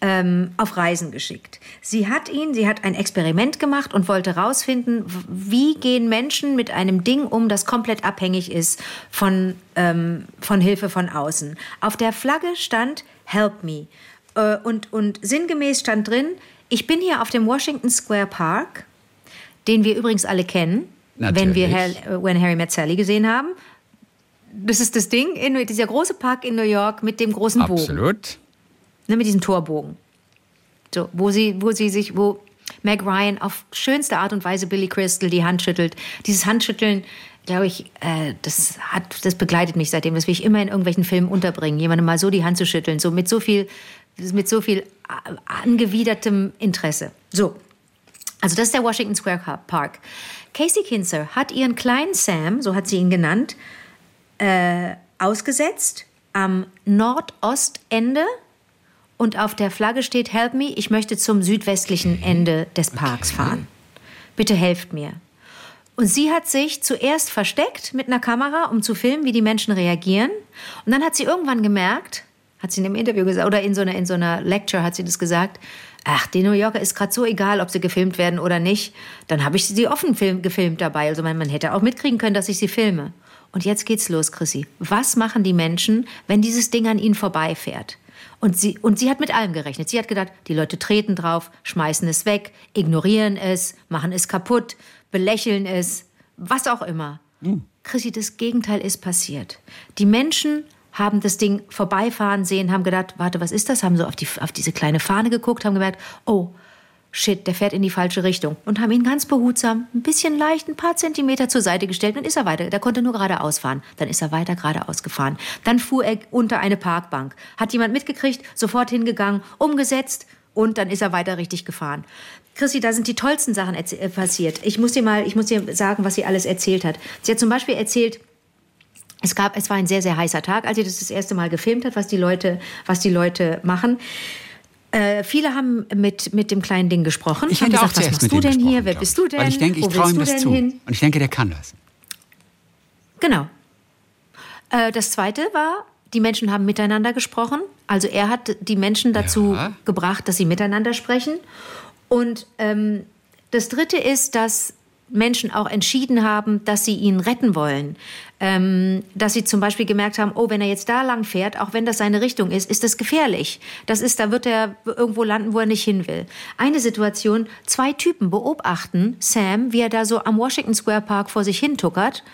[0.02, 1.60] ähm, auf Reisen geschickt.
[1.80, 6.72] Sie hat ihn, sie hat ein Experiment gemacht und wollte herausfinden, wie gehen Menschen mit
[6.72, 11.56] einem Ding um, das komplett abhängig ist von, ähm, von Hilfe von außen.
[11.80, 13.86] Auf der Flagge stand Help Me.
[14.34, 16.26] Äh, und, und sinngemäß stand drin,
[16.68, 18.84] ich bin hier auf dem Washington Square Park,
[19.68, 21.40] den wir übrigens alle kennen, Natürlich.
[21.40, 23.48] wenn wir Her When Harry Met Sally gesehen haben.
[24.52, 27.80] Das ist das Ding, in, dieser große Park in New York mit dem großen Bogen.
[27.80, 28.38] Absolut.
[29.08, 29.96] Ne, mit diesem Torbogen.
[30.94, 32.40] So, wo sie, wo sie sich, wo
[32.82, 35.96] Meg Ryan auf schönste Art und Weise Billy Crystal die Hand schüttelt.
[36.26, 37.04] Dieses Handschütteln,
[37.46, 40.14] glaube ich, äh, das hat, das begleitet mich seitdem.
[40.14, 42.98] Das will ich immer in irgendwelchen Filmen unterbringen, jemandem mal so die Hand zu schütteln,
[42.98, 43.68] so mit so viel,
[44.32, 44.84] mit so viel
[45.46, 47.12] angewidertem Interesse.
[47.30, 47.56] So.
[48.40, 50.00] Also das ist der Washington Square Park.
[50.52, 53.56] Casey Kinzer hat ihren kleinen Sam, so hat sie ihn genannt,
[54.38, 58.24] äh, ausgesetzt am Nordostende
[59.22, 63.68] und auf der Flagge steht Help me, ich möchte zum südwestlichen Ende des Parks fahren.
[64.35, 65.12] Bitte helft mir.
[65.94, 69.72] Und sie hat sich zuerst versteckt mit einer Kamera, um zu filmen, wie die Menschen
[69.74, 70.32] reagieren.
[70.85, 72.24] Und dann hat sie irgendwann gemerkt,
[72.58, 74.96] hat sie in einem Interview gesagt, oder in so einer, in so einer Lecture hat
[74.96, 75.61] sie das gesagt,
[76.02, 78.92] ach, den New Yorker ist gerade so egal, ob sie gefilmt werden oder nicht.
[79.28, 81.06] Dann habe ich sie offen film, gefilmt dabei.
[81.06, 83.12] Also man, man hätte auch mitkriegen können, dass ich sie filme.
[83.52, 84.66] Und jetzt geht's los, Chrissy.
[84.80, 87.98] Was machen die Menschen, wenn dieses Ding an ihnen vorbeifährt?
[88.42, 89.88] Und sie, und sie hat mit allem gerechnet.
[89.88, 94.74] Sie hat gedacht, die Leute treten drauf, schmeißen es weg, ignorieren es, machen es kaputt,
[95.12, 97.20] belächeln es, was auch immer.
[97.40, 97.62] Mhm.
[97.85, 99.61] Chrissy, das Gegenteil ist passiert.
[99.98, 103.85] Die Menschen haben das Ding vorbeifahren sehen, haben gedacht, warte, was ist das?
[103.85, 106.48] Haben so auf, die, auf diese kleine Fahne geguckt, haben gemerkt, oh,
[107.12, 108.57] shit, der fährt in die falsche Richtung.
[108.64, 112.16] Und haben ihn ganz behutsam, ein bisschen leicht, ein paar Zentimeter zur Seite gestellt.
[112.16, 112.70] Dann ist er weiter.
[112.70, 113.83] Der konnte nur geradeaus fahren.
[113.98, 115.37] Dann ist er weiter geradeaus gefahren.
[115.62, 117.37] Dann fuhr er unter eine Parkbank.
[117.59, 122.05] Hat jemand mitgekriegt, sofort hingegangen, umgesetzt und dann ist er weiter richtig gefahren.
[122.55, 124.61] Chrissy, da sind die tollsten Sachen äh, passiert.
[124.62, 126.98] Ich muss dir mal, ich muss dir sagen, was sie alles erzählt hat.
[127.22, 128.20] Sie hat zum Beispiel erzählt,
[129.22, 131.48] es gab, es war ein sehr, sehr heißer Tag, als sie das das erste Mal
[131.48, 133.98] gefilmt hat, was die Leute, was die Leute machen.
[134.92, 137.48] Äh, viele haben mit, mit dem kleinen Ding gesprochen.
[137.50, 138.85] Ich habe gesagt, was machst du denn hier?
[138.85, 139.40] Wer bist du denn?
[139.40, 140.52] Weil ich denke, ich traue ihm das zu.
[140.52, 140.81] Hin?
[140.85, 141.72] Und ich denke, der kann das.
[143.18, 143.46] Genau.
[144.68, 147.61] Äh, das zweite war, die Menschen haben miteinander gesprochen.
[147.87, 149.72] Also er hat die Menschen dazu ja.
[149.87, 151.38] gebracht, dass sie miteinander sprechen.
[152.09, 153.07] Und ähm,
[153.50, 154.74] das dritte ist, dass
[155.12, 157.96] Menschen auch entschieden haben, dass sie ihn retten wollen.
[158.40, 161.72] Ähm, dass sie zum Beispiel gemerkt haben, oh, wenn er jetzt da lang fährt, auch
[161.72, 163.61] wenn das seine Richtung ist, ist das gefährlich.
[163.87, 166.27] Das ist, da wird er irgendwo landen, wo er nicht hin will.
[166.57, 171.44] Eine Situation, zwei Typen beobachten Sam, wie er da so am Washington Square Park vor
[171.44, 172.25] sich hin tuckert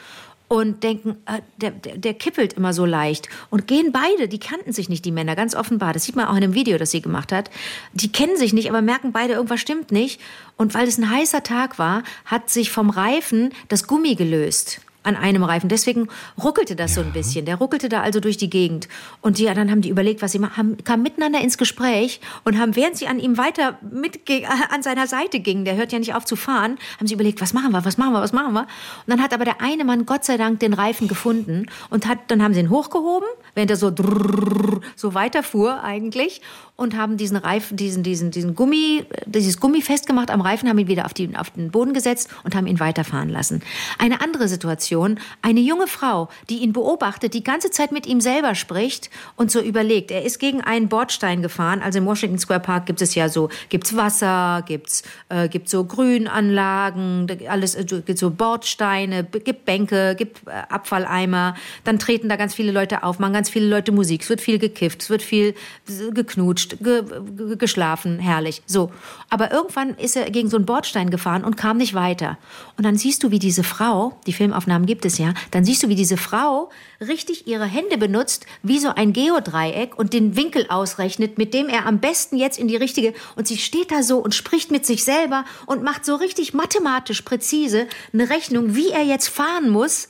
[0.49, 3.29] und denken, äh, der, der, der, kippelt immer so leicht.
[3.51, 5.93] Und gehen beide, die kannten sich nicht, die Männer, ganz offenbar.
[5.93, 7.51] Das sieht man auch in dem Video, das sie gemacht hat.
[7.93, 10.21] Die kennen sich nicht, aber merken beide, irgendwas stimmt nicht.
[10.57, 15.17] Und weil es ein heißer Tag war, hat sich vom Reifen das Gummi gelöst an
[15.17, 15.69] einem Reifen.
[15.69, 16.09] Deswegen
[16.43, 17.03] ruckelte das ja.
[17.03, 17.45] so ein bisschen.
[17.45, 18.89] Der ruckelte da also durch die Gegend.
[19.21, 22.59] Und die, dann haben die überlegt, was sie machen, haben, kamen miteinander ins Gespräch und
[22.59, 24.21] haben, während sie an ihm weiter mit,
[24.71, 27.53] an seiner Seite gingen, der hört ja nicht auf zu fahren, haben sie überlegt, was
[27.53, 28.63] machen wir, was machen wir, was machen wir.
[28.63, 28.69] Und
[29.09, 32.43] dann hat aber der eine Mann Gott sei Dank den Reifen gefunden und hat, dann
[32.43, 33.93] haben sie ihn hochgehoben, während er so,
[34.97, 36.43] so weiterfuhr eigentlich
[36.79, 40.87] und haben diesen Reifen, diesen, diesen, diesen Gummi, dieses Gummi festgemacht am Reifen, haben ihn
[40.87, 43.63] wieder auf, die, auf den Boden gesetzt und haben ihn weiterfahren lassen.
[43.99, 44.98] Eine andere Situation,
[45.43, 49.61] eine junge Frau, die ihn beobachtet, die ganze Zeit mit ihm selber spricht und so
[49.61, 50.11] überlegt.
[50.11, 51.81] Er ist gegen einen Bordstein gefahren.
[51.83, 55.85] Also im Washington Square Park gibt es ja so, gibt's Wasser, gibt's, äh, gibt's so
[55.85, 61.55] Grünanlagen, alles, äh, gibt so Bordsteine, gibt Bänke, gibt äh, Abfalleimer.
[61.85, 64.23] Dann treten da ganz viele Leute auf, machen ganz viele Leute Musik.
[64.23, 65.55] Es wird viel gekifft, es wird viel
[66.13, 68.63] geknutscht geduscht, ge, geschlafen, herrlich.
[68.67, 68.91] So.
[69.31, 72.39] Aber irgendwann ist er gegen so einen Bordstein gefahren und kam nicht weiter.
[72.77, 74.33] Und dann siehst du, wie diese Frau, die
[74.79, 78.79] Filmaufnahmen gibt es ja, dann siehst du, wie diese Frau richtig ihre Hände benutzt, wie
[78.79, 82.77] so ein Geodreieck und den Winkel ausrechnet, mit dem er am besten jetzt in die
[82.77, 86.55] richtige, und sie steht da so und spricht mit sich selber und macht so richtig
[86.55, 90.09] mathematisch präzise eine Rechnung, wie er jetzt fahren muss.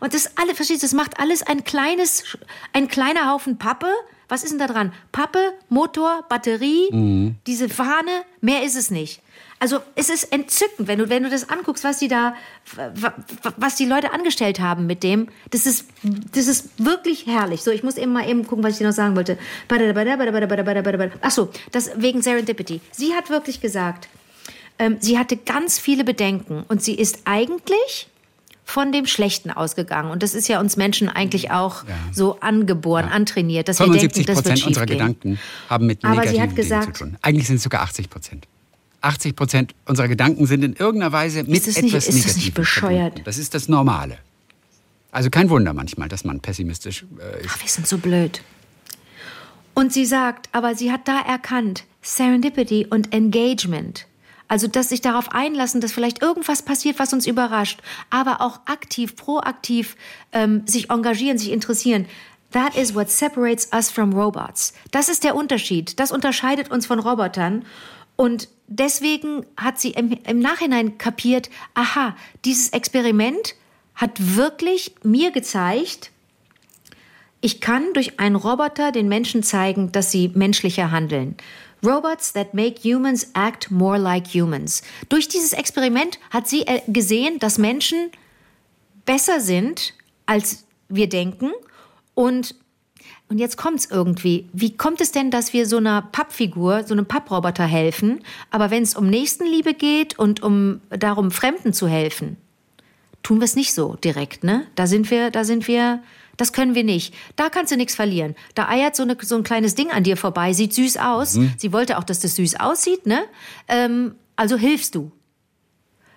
[0.00, 2.36] Und das alle, verstehst du, das macht alles ein kleines,
[2.72, 3.88] ein kleiner Haufen Pappe,
[4.28, 4.92] was ist denn da dran?
[5.10, 7.36] Pappe, Motor, Batterie, mhm.
[7.46, 9.22] diese Fahne, mehr ist es nicht.
[9.62, 12.34] Also es ist entzückend, wenn du, wenn du das anguckst, was die da,
[13.58, 15.28] was die Leute angestellt haben mit dem.
[15.50, 17.60] Das ist, das ist wirklich herrlich.
[17.62, 19.36] So, ich muss eben mal eben gucken, was ich dir noch sagen wollte.
[21.20, 22.80] Ach so, das wegen Serendipity.
[22.90, 24.08] Sie hat wirklich gesagt,
[24.78, 28.08] ähm, sie hatte ganz viele Bedenken und sie ist eigentlich
[28.64, 30.10] von dem Schlechten ausgegangen.
[30.10, 31.94] Und das ist ja uns Menschen eigentlich auch ja.
[32.12, 33.12] so angeboren, ja.
[33.12, 36.94] antrainiert, dass 75 wir denken, das Prozent unserer Gedanken haben mit Aber negativen gesagt, Dingen
[36.94, 37.18] zu tun.
[37.20, 38.46] Eigentlich sind es sogar 80 Prozent.
[39.00, 42.98] 80 Prozent unserer Gedanken sind in irgendeiner Weise mit etwas nicht, Ist das nicht bescheuert?
[42.98, 43.24] Verbunden.
[43.24, 44.18] Das ist das Normale.
[45.12, 47.50] Also kein Wunder manchmal, dass man pessimistisch äh, ist.
[47.50, 48.42] Ach, wir sind so blöd.
[49.74, 54.06] Und sie sagt, aber sie hat da erkannt, Serendipity und Engagement.
[54.48, 59.14] Also, dass sich darauf einlassen, dass vielleicht irgendwas passiert, was uns überrascht, aber auch aktiv,
[59.14, 59.96] proaktiv
[60.32, 62.06] ähm, sich engagieren, sich interessieren.
[62.50, 64.74] That is what separates us from robots.
[64.90, 66.00] Das ist der Unterschied.
[66.00, 67.64] Das unterscheidet uns von Robotern.
[68.16, 73.54] Und deswegen hat sie im, im Nachhinein kapiert, aha, dieses Experiment
[73.94, 76.10] hat wirklich mir gezeigt,
[77.42, 81.36] ich kann durch einen Roboter den Menschen zeigen, dass sie menschlicher handeln.
[81.84, 84.82] Robots that make humans act more like humans.
[85.08, 88.10] Durch dieses Experiment hat sie äh, gesehen, dass Menschen
[89.06, 89.94] besser sind,
[90.26, 91.52] als wir denken.
[92.14, 92.54] Und,
[93.30, 94.48] und jetzt kommt es irgendwie.
[94.52, 98.82] Wie kommt es denn, dass wir so einer Pappfigur, so einem Papproboter helfen, aber wenn
[98.82, 102.36] es um Nächstenliebe geht und um darum, Fremden zu helfen,
[103.22, 104.66] tun wir es nicht so direkt, ne?
[104.74, 106.02] Da sind wir, da sind wir
[106.36, 107.14] das können wir nicht.
[107.36, 108.34] Da kannst du nichts verlieren.
[108.54, 111.34] Da eiert so, eine, so ein kleines Ding an dir vorbei, sieht süß aus.
[111.34, 111.52] Mhm.
[111.58, 113.24] Sie wollte auch, dass das süß aussieht, ne?
[113.68, 115.12] Ähm, also hilfst du.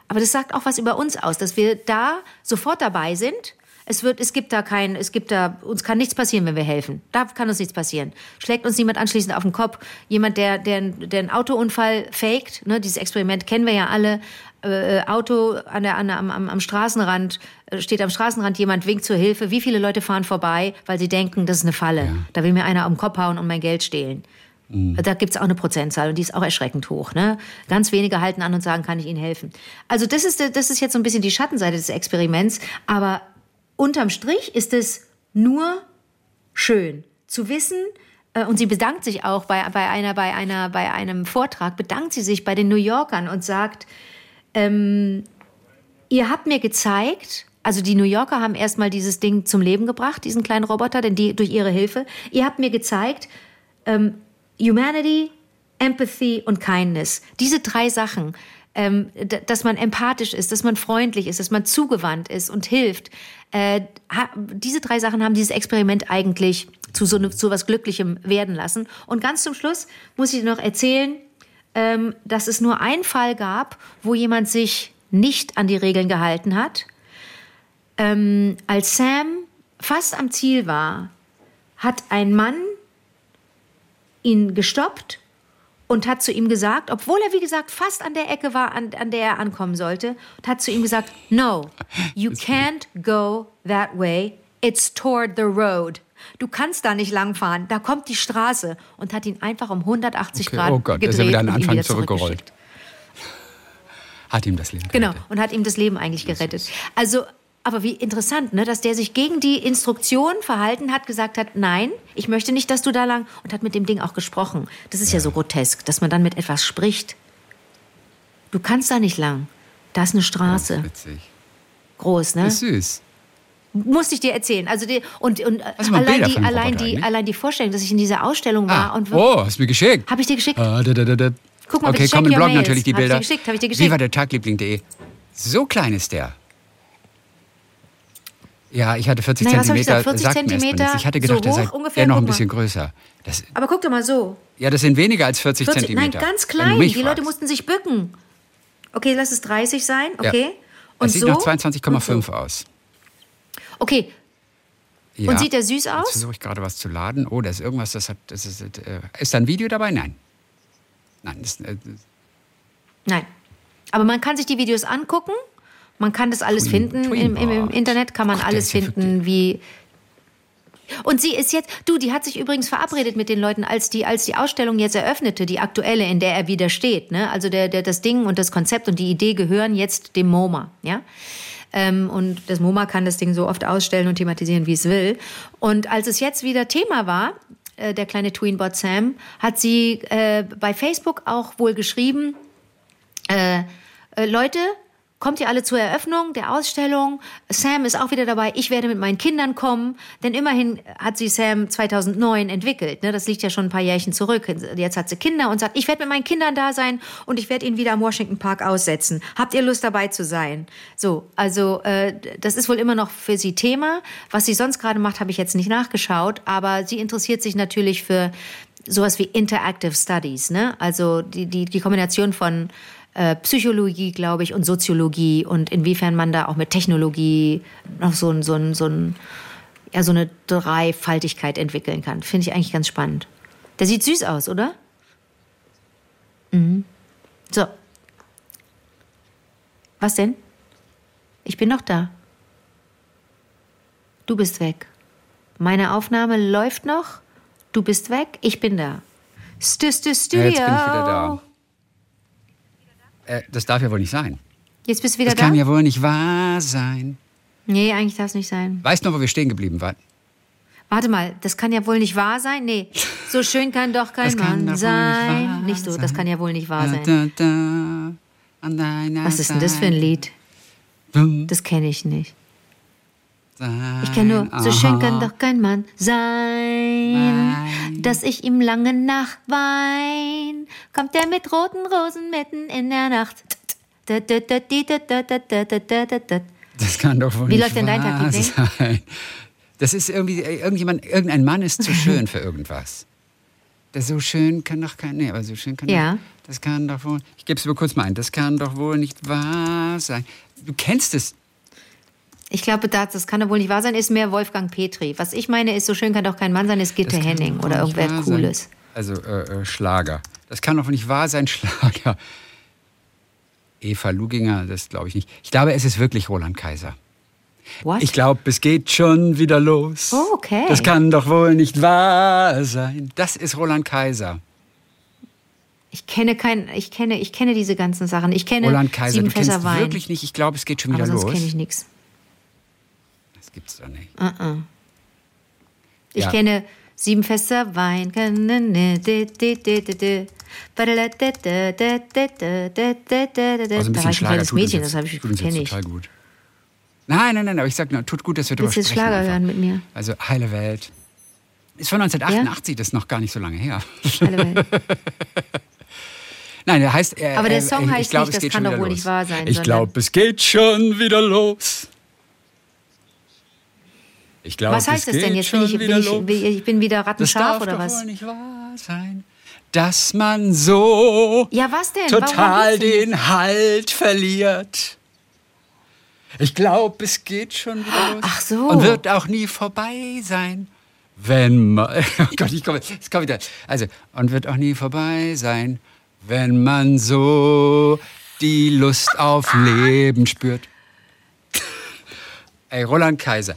[0.08, 3.56] Aber das sagt auch was über uns aus, dass wir da sofort dabei sind.
[3.86, 6.64] Es wird, es gibt da kein, es gibt da, uns kann nichts passieren, wenn wir
[6.64, 7.02] helfen.
[7.12, 8.14] Da kann uns nichts passieren.
[8.40, 9.80] Schlägt uns niemand anschließend auf den Kopf.
[10.08, 14.22] Jemand, der, der, der einen Autounfall faked, ne, dieses Experiment kennen wir ja alle.
[14.62, 19.18] Äh, Auto an der, an am, am Straßenrand, äh, steht am Straßenrand jemand, winkt zur
[19.18, 19.52] Hilfe.
[19.52, 22.06] Wie viele Leute fahren vorbei, weil sie denken, das ist eine Falle.
[22.06, 22.16] Ja.
[22.32, 24.24] Da will mir einer um den Kopf hauen und mein Geld stehlen.
[24.70, 24.96] Mhm.
[24.96, 27.14] Da gibt's auch eine Prozentzahl und die ist auch erschreckend hoch.
[27.14, 27.38] Ne?
[27.68, 29.52] Ganz wenige halten an und sagen, kann ich Ihnen helfen.
[29.90, 32.60] Also das ist, das ist jetzt so ein bisschen die Schattenseite des Experiments.
[32.88, 33.22] Aber
[33.84, 35.82] unterm Strich ist es nur
[36.54, 37.78] schön zu wissen,
[38.34, 42.14] äh, und sie bedankt sich auch bei, bei, einer, bei, einer, bei einem Vortrag, bedankt
[42.14, 43.86] sie sich bei den New Yorkern und sagt,
[44.54, 45.26] ähm,
[46.08, 50.24] ihr habt mir gezeigt, also die New Yorker haben erstmal dieses Ding zum Leben gebracht,
[50.24, 52.06] diesen kleinen Roboter, denn die durch ihre Hilfe.
[52.32, 53.28] Ihr habt mir gezeigt,
[53.86, 54.16] ähm,
[54.62, 55.30] Humanity,
[55.80, 57.22] Empathy und Kindness.
[57.42, 58.34] Diese drei Sachen,
[58.76, 59.12] ähm,
[59.46, 63.12] dass man empathisch ist, dass man freundlich ist, dass man zugewandt ist und hilft.
[63.52, 63.82] Äh,
[64.36, 68.88] diese drei Sachen haben dieses Experiment eigentlich zu so, zu was Glücklichem werden lassen.
[69.06, 71.16] Und ganz zum Schluss muss ich noch erzählen,
[71.76, 76.56] ähm, dass es nur einen Fall gab, wo jemand sich nicht an die Regeln gehalten
[76.56, 76.86] hat.
[77.98, 79.28] Ähm, als Sam
[79.80, 81.12] fast am Ziel war,
[81.78, 82.56] hat ein Mann
[84.24, 85.20] ihn gestoppt
[85.94, 88.90] und hat zu ihm gesagt, obwohl er wie gesagt fast an der Ecke war, an,
[89.00, 91.70] an der er ankommen sollte, und hat zu ihm gesagt, no,
[92.16, 96.02] you can't go that way, it's toward the road.
[96.40, 100.48] Du kannst da nicht langfahren, da kommt die Straße und hat ihn einfach um 180
[100.48, 100.56] okay.
[100.56, 102.44] Grad oh Gott, gedreht ist er wieder an den Anfang zurückgerollt.
[104.30, 105.24] Hat ihm das Leben genau, gerettet.
[105.30, 106.72] Genau, und hat ihm das Leben eigentlich gerettet.
[106.96, 107.24] Also,
[107.64, 111.92] aber wie interessant, ne, dass der sich gegen die Instruktion verhalten hat, gesagt hat, nein,
[112.14, 114.68] ich möchte nicht, dass du da lang, und hat mit dem Ding auch gesprochen.
[114.90, 117.16] Das ist ja, ja so grotesk, dass man dann mit etwas spricht.
[118.52, 119.48] Du kannst da nicht lang.
[119.94, 120.78] Da ist eine Straße.
[120.78, 121.22] Das ist witzig.
[122.00, 122.44] Groß, ne?
[122.44, 123.02] Das ist süß.
[123.74, 124.68] Musste ich dir erzählen.
[124.68, 128.24] Also die, und, und allein, die, allein, die, allein die Vorstellung, dass ich in dieser
[128.24, 128.92] Ausstellung war.
[128.92, 130.12] Ah, und oh, hast du mir geschickt?
[130.12, 130.60] Habe ich dir geschickt?
[130.60, 131.30] Ah, da, da, da,
[131.68, 132.60] Guck mal, okay, komm im Blog Mails.
[132.60, 133.16] natürlich die Bilder.
[133.16, 133.88] Hab ich dir geschickt, hab ich dir geschickt.
[133.88, 134.82] Wie war der Tagliebling.de?
[135.34, 136.36] So klein ist der.
[138.74, 140.04] Ja, ich hatte 40 Nein, Zentimeter.
[140.04, 140.94] 40 Zentimeter.
[140.98, 142.92] Ich hatte gedacht, so hoch, der sei ungefähr, noch ein bisschen größer.
[143.24, 144.36] Das, Aber guck doch mal so.
[144.58, 146.20] Ja, das sind weniger als 40, 40 Zentimeter.
[146.20, 146.80] Nein, ganz klein.
[146.80, 147.24] Die Leute fragst.
[147.24, 148.14] mussten sich bücken.
[148.92, 150.12] Okay, lass es 30 sein.
[150.18, 150.42] Okay.
[150.42, 150.50] Ja.
[150.98, 151.28] Und es sieht so?
[151.28, 152.34] nach 22,5 so.
[152.34, 152.66] aus.
[153.78, 154.12] Okay,
[155.16, 155.30] ja.
[155.30, 156.06] Und sieht der süß aus?
[156.06, 157.28] Jetzt versuche ich gerade was zu laden.
[157.28, 158.18] Oh, da ist irgendwas, das hat.
[158.28, 158.70] Das ist, äh,
[159.20, 159.92] ist da ein Video dabei?
[159.92, 160.16] Nein.
[161.22, 161.38] Nein.
[161.42, 161.76] Das, äh,
[163.06, 163.26] Nein.
[163.92, 165.34] Aber man kann sich die Videos angucken.
[166.00, 167.10] Man kann das alles Twin, finden.
[167.10, 169.60] Twin Im, Im, Im, Internet kann man Ach, alles finden, wie.
[171.04, 174.06] Und sie ist jetzt, du, die hat sich übrigens verabredet mit den Leuten, als die,
[174.06, 177.12] als die Ausstellung jetzt eröffnete, die aktuelle, in der er wieder steht.
[177.12, 177.30] Ne?
[177.30, 180.72] Also der, der, das Ding und das Konzept und die Idee gehören jetzt dem MoMA.
[180.82, 181.02] Ja?
[181.72, 185.18] Ähm, und das MoMA kann das Ding so oft ausstellen und thematisieren, wie es will.
[185.60, 187.34] Und als es jetzt wieder Thema war,
[187.76, 192.36] äh, der kleine Tweenbot Sam, hat sie äh, bei Facebook auch wohl geschrieben,
[193.30, 193.62] äh,
[194.16, 194.60] äh Leute,
[195.24, 197.22] kommt ihr alle zur Eröffnung der Ausstellung.
[197.48, 198.52] Sam ist auch wieder dabei.
[198.56, 199.96] Ich werde mit meinen Kindern kommen.
[200.22, 203.04] Denn immerhin hat sie Sam 2009 entwickelt.
[203.04, 203.14] Ne?
[203.14, 204.54] Das liegt ja schon ein paar Jährchen zurück.
[204.76, 207.50] Jetzt hat sie Kinder und sagt, ich werde mit meinen Kindern da sein und ich
[207.50, 209.24] werde ihn wieder am Washington Park aussetzen.
[209.38, 210.68] Habt ihr Lust dabei zu sein?
[210.98, 214.02] So, also äh, das ist wohl immer noch für sie Thema.
[214.30, 216.42] Was sie sonst gerade macht, habe ich jetzt nicht nachgeschaut.
[216.44, 218.34] Aber sie interessiert sich natürlich für
[218.86, 220.50] sowas wie Interactive Studies.
[220.50, 220.76] Ne?
[220.82, 222.68] Also die, die, die Kombination von
[223.16, 227.62] äh, Psychologie, glaube ich, und Soziologie und inwiefern man da auch mit Technologie
[228.00, 229.16] noch so, ein, so, ein, so, ein,
[229.94, 232.24] ja, so eine Dreifaltigkeit entwickeln kann.
[232.24, 233.28] Finde ich eigentlich ganz spannend.
[233.80, 234.74] Der sieht süß aus, oder?
[236.52, 236.86] Mhm.
[237.52, 237.66] So.
[240.00, 240.36] Was denn?
[241.44, 242.10] Ich bin noch da.
[244.26, 244.88] Du bist weg.
[245.58, 247.20] Meine Aufnahme läuft noch.
[247.74, 248.40] Du bist weg.
[248.42, 249.02] Ich bin da.
[249.60, 250.44] Stu, stu, Studio.
[250.44, 251.42] Ja, jetzt bin ich wieder da.
[253.26, 254.40] Äh, das darf ja wohl nicht sein.
[254.86, 255.46] Jetzt bist du wieder das da?
[255.46, 257.18] kann ja wohl nicht wahr sein.
[257.66, 258.80] Nee, eigentlich darf es nicht sein.
[258.84, 259.96] Weißt du noch, wo wir stehen geblieben waren?
[260.90, 262.66] Warte mal, das kann ja wohl nicht wahr sein?
[262.66, 262.88] Nee,
[263.30, 265.48] so schön kann doch kein Das Mann nicht sein.
[265.48, 267.02] wahr Nicht, so, das kann ja wohl nicht wahr sein.
[267.04, 268.14] Da,
[268.62, 270.32] da, deiner Was ist denn das für ein Lied?
[271.48, 272.36] Das kenne ich nicht.
[273.58, 274.02] Sein.
[274.04, 277.56] Ich kenne nur, so schön kann doch kein Mann sein,
[278.02, 280.68] dass ich ihm lange nachwein.
[280.94, 283.44] Kommt er mit roten Rosen mitten in der Nacht.
[286.78, 288.34] Das kann doch wohl Wie läuft denn dein Tag,
[288.78, 289.02] sein.
[289.78, 293.06] Das ist irgendwie, äh, irgendjemand, irgendein Mann ist zu schön für irgendwas.
[293.92, 296.14] Das so schön kann doch kein, nee, aber so schön kann Ja.
[296.14, 298.76] doch, das kann doch wohl, ich gebe es mir kurz mal ein, das kann doch
[298.76, 300.26] wohl nicht wahr sein.
[300.66, 301.36] Du kennst es,
[302.54, 305.16] Ich glaube, das, das kann doch wohl nicht wahr sein, ist mehr Wolfgang Petri.
[305.18, 307.80] Was ich meine, ist, so schön kann doch kein Mann sein, ist Gitte Henning oder
[307.80, 308.08] irgendwer.
[308.22, 308.70] Cooles.
[308.94, 310.22] Also äh, äh, Schlager.
[310.50, 312.16] Das kann doch nicht wahr sein, Schlager.
[313.82, 315.28] Eva Luginger, das glaube ich nicht.
[315.44, 316.96] Ich glaube, es ist wirklich Roland Kaiser.
[317.82, 318.04] What?
[318.04, 320.14] Ich glaube, es geht schon wieder los.
[320.14, 320.66] Oh, okay.
[320.68, 323.10] Das kann doch wohl nicht wahr sein.
[323.16, 324.40] Das ist Roland Kaiser.
[325.90, 328.32] Ich kenne kein, ich kenne, ich kenne diese ganzen Sachen.
[328.32, 329.80] Ich kenne Roland Kaiser, sieben du kennst Fässer Wein.
[329.80, 330.22] wirklich nicht.
[330.22, 331.34] Ich glaube, es geht schon aber wieder sonst los.
[331.34, 331.88] kenne ich nichts.
[333.54, 334.10] Das gibt's doch nicht.
[336.14, 336.32] Ich Ja.
[336.32, 336.64] kenne
[336.96, 338.12] sieben Fässer Wein.
[338.12, 338.36] Da Also
[343.90, 345.70] ein bisschen Schlager kleines tut Mädchen, das habe ich kenne ich.
[345.70, 346.10] total gut.
[347.08, 348.86] Nein, nein, nein, aber ich sag nur, tut gut, dass wir drüber sprechen.
[348.88, 349.32] jetzt Schlager einfach.
[349.34, 349.82] hören mit mir?
[349.94, 350.92] Also heile Welt.
[351.78, 353.82] Ist von 1988, das ist noch gar nicht so lange her.
[354.22, 354.66] Alle Welt.
[356.66, 357.20] Nein, der heißt.
[357.20, 358.90] Äh, Aber der äh, Song ich heißt glaub, nicht, es das kann doch wohl los.
[358.90, 361.90] nicht wahr sein, Ich glaube, es geht schon wieder los.
[364.44, 365.52] Ich glaube, Was heißt es das denn jetzt?
[365.52, 366.26] Bin ich, bin wieder ich, los.
[366.26, 368.00] bin ich, ich bin wieder Das rattenscharf darf oder doch was?
[368.00, 369.24] wohl nicht wahr sein,
[369.72, 374.98] dass man so Ja, was total den Halt verliert.
[376.40, 378.24] Ich glaube, es geht schon wieder los.
[378.24, 378.68] Ach so.
[378.68, 380.68] Und wird auch nie vorbei sein.
[381.16, 382.04] Wenn man.
[382.20, 382.80] Oh Gott, ich komme.
[382.80, 383.38] Es kommt wieder.
[383.68, 385.80] Also, und wird auch nie vorbei sein,
[386.22, 388.00] wenn man so
[388.42, 390.62] die Lust auf Leben spürt.
[392.70, 393.56] Ey, Roland Kaiser.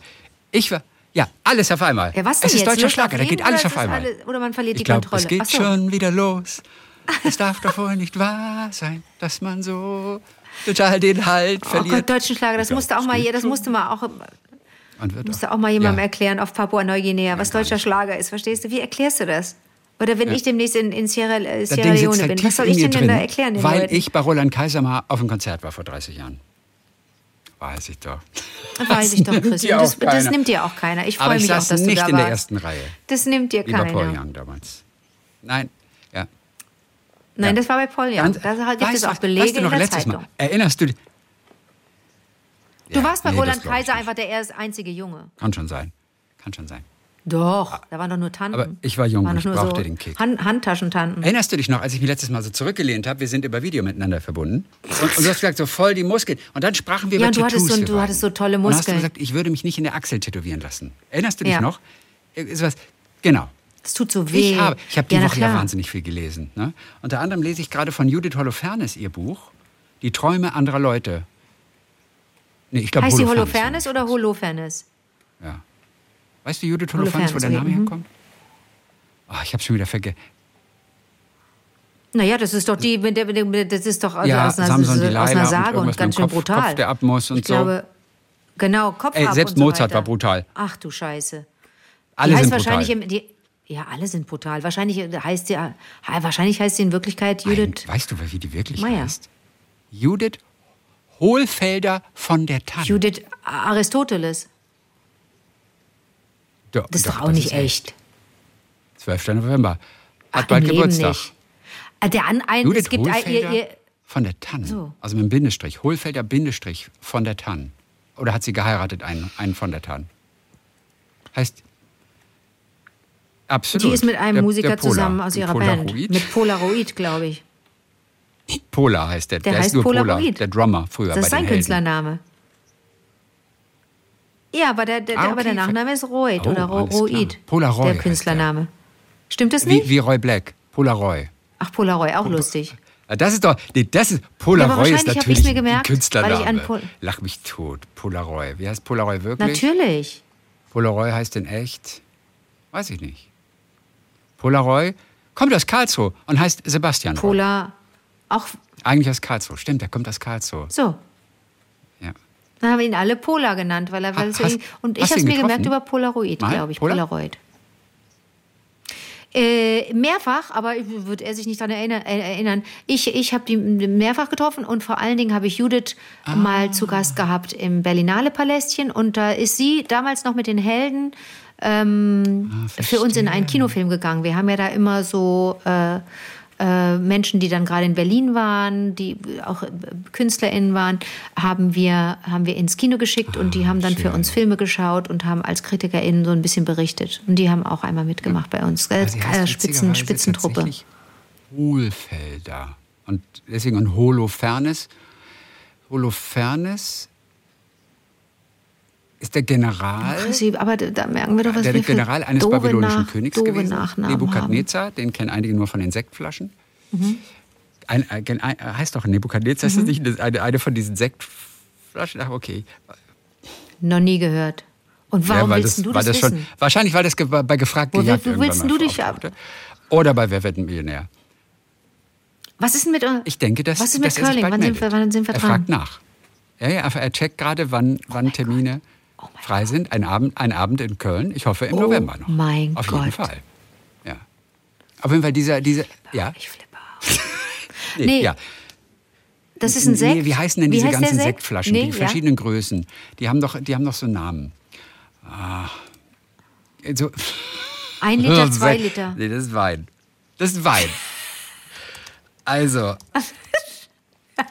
[0.51, 0.83] Ich war.
[1.13, 2.13] Ja, alles auf einmal.
[2.15, 2.69] Ja, was denn es ist jetzt?
[2.69, 4.01] deutscher Lust Schlager, da geht alles auf einmal.
[4.01, 5.23] alles- oder man verliert ich die glaub, Kontrolle?
[5.23, 5.57] Es geht so.
[5.63, 6.63] schon wieder los.
[7.25, 10.21] Es darf doch wohl nicht wahr sein, dass man so
[10.65, 11.95] total den Halt Oh verliert.
[11.95, 14.09] Gott, deutschen Schlager, das glaub, musste auch mal, das musste mal auch,
[15.25, 16.03] musste auch mal jemandem Ja.
[16.03, 17.79] erklären auf Papua-Neuguinea, was gar deutscher.
[17.79, 18.31] Schlager ist.
[18.31, 18.71] Verstehst du?
[18.71, 19.55] Wie erklärst du das?
[20.01, 22.77] Oder wenn ich demnächst in, in Sierra, äh, Sierra Leone halt bin, was soll ich
[22.77, 23.95] denn denn drin, da erklären den weil Leuten?
[23.95, 26.41] ich bei Roland Kaiser mal auf einem Konzert war vor 30 Jahren.
[27.59, 28.21] Weiß ich doch.
[28.89, 29.65] Weiß ich doch, dir Das,
[29.95, 30.31] auch das keiner.
[30.31, 31.07] nimmt dir auch keiner.
[31.07, 32.31] Ich Aber freue ich mich auch, saß dass du nicht da in der warst.
[32.51, 32.83] ersten Reihe.
[33.07, 34.21] Das nimmt dir Wie bei Paul keiner.
[34.21, 34.83] Young damals.
[35.43, 35.71] Nein,
[36.13, 36.27] ja.
[37.37, 37.53] Nein, Ja.
[37.55, 38.33] das war bei Paul Young.
[38.35, 40.21] Da gibt weißt es du auch Belege weißt du noch in der letztes Zeitung.
[40.23, 40.29] Mal?
[40.37, 40.97] Erinnerst du dich?
[42.91, 45.31] Du Ja, warst bei nee, Roland Kaiser einfach der erst einzige Junge.
[45.39, 45.93] Kann schon sein.
[46.39, 46.85] Kann schon sein.
[47.29, 48.55] Doch, da waren doch nur Tanten.
[48.55, 50.17] Aber ich war jung Waren und ich brauchte so den Kick.
[50.19, 51.25] Hand, Handtaschentanten.
[51.25, 53.19] Erinnerst du dich noch, als ich mich letztes Mal so zurückgelehnt habe?
[53.19, 54.65] Wir sind über Video miteinander verbunden.
[54.85, 56.39] Und, und du hast gesagt, so voll die Muskeln.
[56.55, 57.75] Und dann sprachen wir Ja, über und du hattest Tattoos.
[57.75, 58.97] so- wir du hattest so tolle Und dann hast du Muskeln.
[58.99, 60.93] gesagt, ich würde mich nicht in der Achsel tätowieren lassen.
[61.11, 61.61] Erinnerst du dich Ja.
[61.61, 61.81] noch?
[62.37, 62.77] Ist was,
[63.23, 63.51] genau.
[63.83, 64.53] Das tut so weh.
[64.53, 66.51] Ich habe, ich habe die ja, Woche ja wahnsinnig viel gelesen.
[66.55, 66.73] Ne?
[67.03, 69.51] Unter anderem lese ich gerade von Judith Holofernes ihr Buch,
[70.03, 71.23] Die Träume anderer Leute.
[72.71, 73.39] Nee, ich glaube Heißt Holofernes.
[73.53, 74.85] Holofernes oder Holofernes?
[75.43, 75.61] Ja.
[76.47, 77.75] Weißt du, Judith Holofernes, wo der Name mhm.
[77.75, 78.07] herkommt?
[79.29, 80.17] Oh, ich habe schon wieder vergessen.
[82.13, 85.25] Naja, das ist doch die, das ist doch also Ja, aus, einer, Samson, aus Delilah
[85.25, 86.63] einer und Sage und, irgendwas ganz schön Kopf- brutal.
[86.63, 87.55] Kopf, der ab muss und ich so.
[87.55, 87.85] Glaube,
[88.59, 89.95] genau, Kopf Ey, ab selbst und so Mozart weiter.
[89.97, 90.47] war brutal.
[90.55, 91.45] Ach du Scheiße.
[92.15, 92.91] Alle die sind brutal.
[92.91, 93.25] Im, die,
[93.67, 94.63] ja, alle sind brutal.
[94.63, 95.59] Wahrscheinlich heißt sie,
[96.07, 97.87] wahrscheinlich heißt sie in Wirklichkeit Judith.
[97.89, 99.03] Nein, weißt du, wie die wirklich Meyer.
[99.03, 99.29] heißt?
[99.91, 100.39] Judith
[101.19, 102.85] Hohlfelder von der Tann.
[102.85, 104.49] Judith Aristoteles.
[106.77, 107.95] Doch, Das ist doch auch nicht ist echt.
[108.99, 109.29] 12.
[109.29, 109.71] November.
[109.71, 109.79] Hat
[110.33, 111.09] Ach, bald Geburtstag.
[111.11, 111.33] nicht.
[112.01, 113.69] Ah, Der an, ein, Judith es gibt ein, ihr, ihr,
[114.05, 114.65] von der Tann.
[114.65, 114.93] So.
[115.01, 115.83] Also mit dem Bindestrich.
[115.83, 117.73] Hohlfelder Bindestrich von der Tann.
[118.17, 120.07] Oder hat sie geheiratet, einen, einen von der Tann?
[121.35, 121.63] Heißt.
[123.49, 123.85] Absolut.
[123.87, 124.91] die ist mit einem Der- Musiker der Polar.
[124.95, 125.87] zusammen aus ihrer Polaroid.
[125.87, 126.11] Band.
[126.11, 127.43] Mit Polaroid, glaube ich.
[128.71, 129.41] Polar heißt der.
[129.41, 130.05] Der ist heißt nur Polar.
[130.05, 130.41] Polaroid.
[130.41, 131.55] Der Drummer früher Das ist sein den Helden.
[131.57, 132.19] Künstlername.
[134.59, 135.61] Ja, aber der, der, Ah, aber der okay.
[135.61, 136.65] Nachname ist Royd Oh, oder.
[136.65, 137.45] Roid.
[137.47, 138.69] Polaroid Der Künstlername.
[139.29, 139.85] Stimmt das nicht?
[139.85, 140.55] Wie, wie Roy Black.
[140.73, 141.29] Polaroid.
[141.59, 142.75] Ach, Polaroid, auch lustig.
[143.09, 145.79] Ah, Das ist doch, nee, das ist, Ja, Polaroid ist wahrscheinlich hab natürlich mir gemerkt,
[145.89, 146.61] ein Künstlername.
[146.61, 148.59] Pol- Lach mich tot, Polaroid.
[148.59, 149.63] Wie heißt Polaroid wirklich?
[149.63, 150.23] Natürlich.
[150.73, 152.03] Polaroid heißt in echt,
[152.73, 153.29] weiß ich nicht.
[154.39, 154.95] Polaroid
[155.35, 157.15] kommt aus Karlsruhe und heißt Sebastian.
[157.17, 157.73] Polar,
[158.29, 158.47] auch
[158.85, 160.67] Eigentlich aus Karlsruhe, stimmt, der kommt aus Karlsruhe.
[160.69, 160.95] so.
[162.61, 164.45] Dann haben wir ihn alle Polar genannt, weil er weil so
[164.83, 167.07] und ich habe es mir gemerkt über Polaroid, glaube ich, Polar?
[167.07, 167.39] Polaroid.
[169.35, 172.01] Äh, mehrfach, aber wird er sich nicht daran erinnern.
[172.07, 172.63] Äh, erinnern.
[172.87, 175.95] Ich, ich habe die mehrfach getroffen und vor allen Dingen habe ich Judith
[176.25, 176.37] Ah.
[176.37, 180.57] mal zu Gast gehabt im Berlinale Palästchen und da ist sie damals noch mit den
[180.57, 181.13] Helden
[181.61, 184.25] ähm, Ah, für uns in einen Kinofilm gegangen.
[184.25, 185.99] Wir haben ja da immer so äh,
[186.65, 189.71] Menschen, die dann gerade in Berlin waren, die auch äh,
[190.13, 190.99] KünstlerInnen waren,
[191.39, 194.13] haben wir, haben wir ins Kino geschickt und die haben dann für schön.
[194.13, 197.23] uns Filme geschaut und haben als KritikerInnen so ein bisschen berichtet.
[197.27, 198.87] Und die haben auch einmal mitgemacht bei uns.
[198.87, 200.71] Äh, äh, Spitzen, Spitzentruppe.
[201.55, 202.77] Hohlfelder.
[203.07, 204.89] Und deswegen ein Holofernes.
[205.91, 207.09] Holofernes
[209.27, 210.33] ist der General.
[210.33, 213.13] Sie- Aber da, merken wir doch, was der wir für General eines doofe babylonischen Nach-
[213.13, 213.71] Königs doofe gewesen.
[213.71, 214.21] Nachnamen haben.
[214.21, 216.53] Nebukadnezar, den kennen einige nur von den Sektflaschen.
[216.93, 217.19] Mhm.
[217.89, 222.21] Ein, ein, ein, heißt doch Nebukadnezar, ist das nicht eine, eine von diesen Sektflaschen?
[222.21, 222.65] Ach, okay.
[223.81, 224.65] Noch nie gehört.
[225.11, 226.47] Und warum weil willst das, du das, das wissen?
[226.59, 229.33] Wahrscheinlich, weil das bei gefragt Wo gejagt wo willst du dich auftauchte.
[229.91, 231.09] Oder bei Wer wird ein Millionär?
[232.59, 233.21] Was ist denn mit uns?
[233.25, 234.43] Ich denke, dass, Was ist mit dass er Curling?
[234.51, 235.51] Wann sind wir- wann sind wir er dran?
[235.51, 236.01] fragt nach.
[236.59, 238.81] Ja, ja, er checkt gerade, wann, wann Termine
[239.19, 239.93] Oh frei sind.
[239.93, 242.29] Ein Abend, ein Abend in Köln, ich hoffe im Oh November noch.
[242.29, 243.15] mein Auf jeden Gott.
[243.15, 243.39] Fall.
[244.05, 244.17] Ja.
[245.01, 246.67] Auf jeden Fall dieser, dieser ja, Ich flippe.
[247.99, 248.37] nee, Nee, ja.
[249.59, 250.17] Das ist ein Sekt.
[250.17, 251.39] Nee, wie heißen denn diese heißt der ganzen Sekt?
[251.39, 251.73] Sektflaschen?
[251.73, 251.95] Nee, die ja.
[251.95, 252.87] verschiedenen Größen.
[253.19, 254.53] Die haben doch, die haben doch so Namen.
[255.25, 255.71] Ah.
[256.95, 257.11] So,
[258.01, 258.77] Ein Liter, zwei.
[258.77, 259.15] Liter.
[259.17, 259.89] Nee, das ist Wein.
[260.39, 260.89] Das ist Wein.
[262.45, 262.97] Also.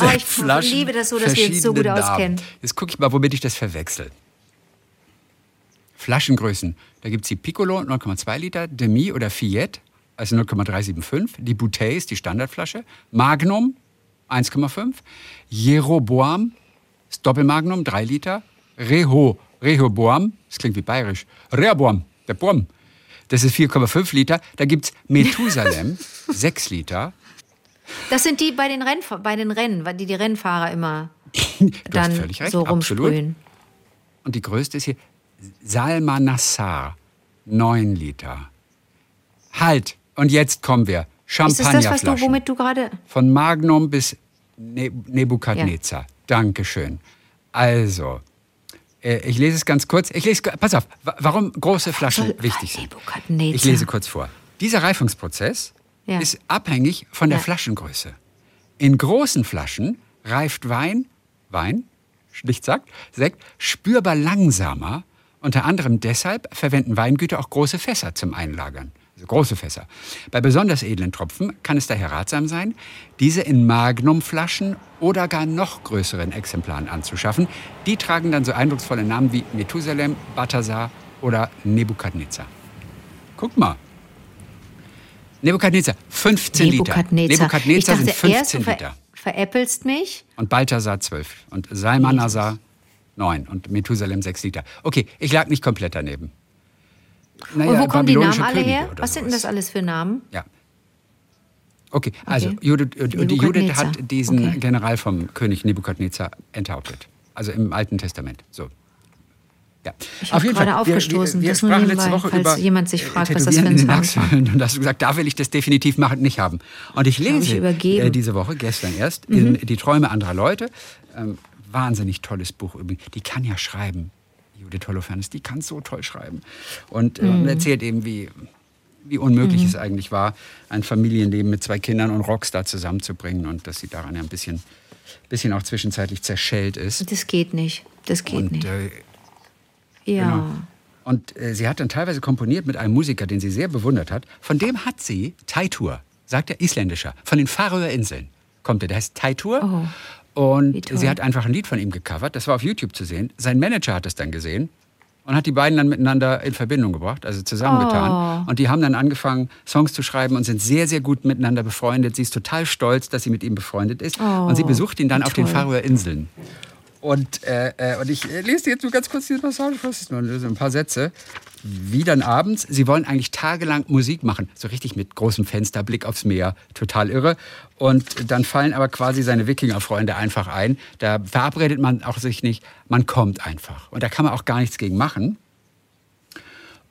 [0.00, 0.14] Ah,
[0.60, 2.02] ich liebe das so, dass wir uns so gut Namen.
[2.02, 2.40] auskennen.
[2.60, 4.10] Jetzt gucke ich mal, womit ich das verwechsel.
[5.96, 6.76] Flaschengrößen.
[7.00, 9.80] Da gibt es die Piccolo 0,2 Liter, Demi oder Fiat,
[10.16, 11.36] also 0,375.
[11.38, 12.84] Die Bouteille ist die Standardflasche.
[13.10, 13.76] Magnum
[14.28, 14.94] 1,5.
[15.48, 16.52] Jeroboam
[17.10, 18.42] ist Doppelmagnum 3 Liter.
[18.78, 21.26] Reho, Rehoboam, das klingt wie bayerisch.
[21.52, 22.66] Rehoboam, der Boam.
[23.28, 24.40] Das ist 4,5 Liter.
[24.56, 25.98] Da gibt es Methusalem
[26.28, 27.12] 6 Liter.
[28.10, 31.10] Das sind die bei den, Renn, bei den Rennen, weil die die Rennfahrer immer
[31.90, 33.36] dann völlig recht, so rumsprühen.
[34.24, 34.96] Und die größte ist hier
[35.64, 36.96] Salmanassar,
[37.46, 38.50] 9 Liter.
[39.52, 41.06] Halt, und jetzt kommen wir.
[41.26, 42.90] Ist das was du, womit du gerade.
[43.06, 44.16] Von Magnum bis
[44.56, 46.06] ne Nebukadnezar.
[46.26, 47.00] Dankeschön.
[47.52, 48.20] Also,
[49.02, 50.10] äh, ich lese es ganz kurz.
[50.10, 52.94] Ich lese, pass auf, wa- warum große Flaschen wichtig sind.
[53.54, 54.28] Ich lese kurz vor.
[54.60, 55.72] Dieser Reifungsprozess
[56.08, 56.18] Ja.
[56.20, 57.44] ist abhängig von der Ja.
[57.44, 58.14] Flaschengröße.
[58.78, 61.06] In großen Flaschen reift Wein,
[61.50, 61.84] Wein,
[62.32, 65.04] schlicht sagt, Sekt, spürbar langsamer.
[65.40, 68.90] Unter anderem deshalb verwenden Weingüter auch große Fässer zum Einlagern.
[69.14, 69.86] Also große Fässer.
[70.30, 72.74] Bei besonders edlen Tropfen kann es daher ratsam sein,
[73.20, 77.48] diese in Magnumflaschen oder gar noch größeren Exemplaren anzuschaffen.
[77.86, 80.90] Die tragen dann so eindrucksvolle Namen wie Methusalem, Balthasar
[81.20, 82.46] oder Nebukadnezar.
[83.36, 83.76] Guck mal.
[85.42, 87.28] Nebukadnezar, 15 Nebukadnezar.
[87.28, 87.42] Liter.
[87.44, 88.96] Nebukadnezar sind 15 erst, du ver Liter.
[89.14, 90.24] veräppelst mich.
[90.36, 91.44] Und Balthasar 12.
[91.50, 92.58] Und Salmanasar
[93.16, 93.46] 9.
[93.48, 94.64] Und Methusalem 6 Liter.
[94.82, 96.32] Okay, ich lag nicht komplett daneben.
[97.54, 98.90] Naja, Und wo kommen die Namen alle Könige her?
[98.96, 100.22] Was sind denn das alles für Namen?
[100.32, 100.44] Ja.
[101.90, 102.58] Okay, also Okay.
[102.60, 104.58] Judith, äh, die Judith hat diesen Okay.
[104.58, 107.08] General vom König Nebukadnezar enthauptet.
[107.34, 108.42] Also im Alten Testament.
[108.50, 108.68] So.
[109.86, 109.94] Ja.
[110.20, 113.02] Ich hab gerade aufgestoßen, Wir, wir, wir sprachen nebenbei, letzte Woche falls über jemand sich
[113.02, 114.48] äh, fragt, was das für ein in den Sound Achseln.
[114.54, 116.58] Und hast du gesagt, da will ich das definitiv machen, nicht haben.
[116.94, 118.06] Und ich ich lese übergeben.
[118.08, 119.54] äh, diese Woche, gestern erst, Mhm.
[119.54, 120.68] in Die Träume anderer Leute.
[121.16, 121.38] Ähm,
[121.70, 123.04] wahnsinnig tolles Buch übrigens.
[123.14, 124.10] Die kann ja schreiben.
[124.60, 126.40] Judith Holofernes, die kann so toll schreiben.
[126.90, 127.46] Und äh, Mhm.
[127.46, 128.28] erzählt eben, wie,
[129.04, 130.34] wie unmöglich es eigentlich war,
[130.68, 134.60] ein Familienleben mit zwei Kindern und Rockstar zusammenzubringen und dass sie daran ja ein bisschen
[135.30, 137.10] bisschen auch zwischenzeitlich zerschellt ist.
[137.10, 137.84] Das geht nicht.
[138.06, 138.64] Das geht Und, nicht.
[138.66, 138.90] äh,
[140.16, 140.30] ja.
[140.30, 140.44] genau.
[141.04, 144.26] Und äh, sie hat dann teilweise komponiert mit einem Musiker, den sie sehr bewundert hat.
[144.40, 148.28] Von dem hat sie Taitur, sagt er isländischer, von den Färöerinseln
[148.62, 148.88] kommt er.
[148.88, 149.88] Der heißt Taitur.
[150.34, 152.36] Oh, und sie hat einfach ein Lied von ihm gecovert.
[152.36, 153.32] Das war auf YouTube zu sehen.
[153.38, 154.68] Sein Manager hat es dann gesehen
[155.24, 158.44] und hat die beiden dann miteinander in Verbindung gebracht, also zusammengetan.
[158.46, 158.50] Oh.
[158.50, 162.16] Und die haben dann angefangen, Songs zu schreiben und sind sehr, sehr gut miteinander befreundet.
[162.16, 164.20] Sie ist total stolz, dass sie mit ihm befreundet ist.
[164.20, 165.54] und sie besucht ihn dann auf den toll.
[165.54, 166.28] Färöerinseln.
[167.08, 170.02] Und, äh, äh, und ich äh, lese dir jetzt nur ganz kurz diese Passage das
[170.02, 171.10] ist nur ein paar Sätze.
[171.62, 176.26] Wie dann abends, sie wollen eigentlich tagelang Musik machen, so richtig mit großem Fensterblick aufs
[176.26, 177.38] Meer, total irre.
[177.76, 180.76] Und dann fallen aber quasi seine Wikingerfreunde einfach ein.
[180.98, 183.90] Da verabredet man auch sich nicht, man kommt einfach.
[183.90, 185.38] Und da kann man auch gar nichts gegen machen.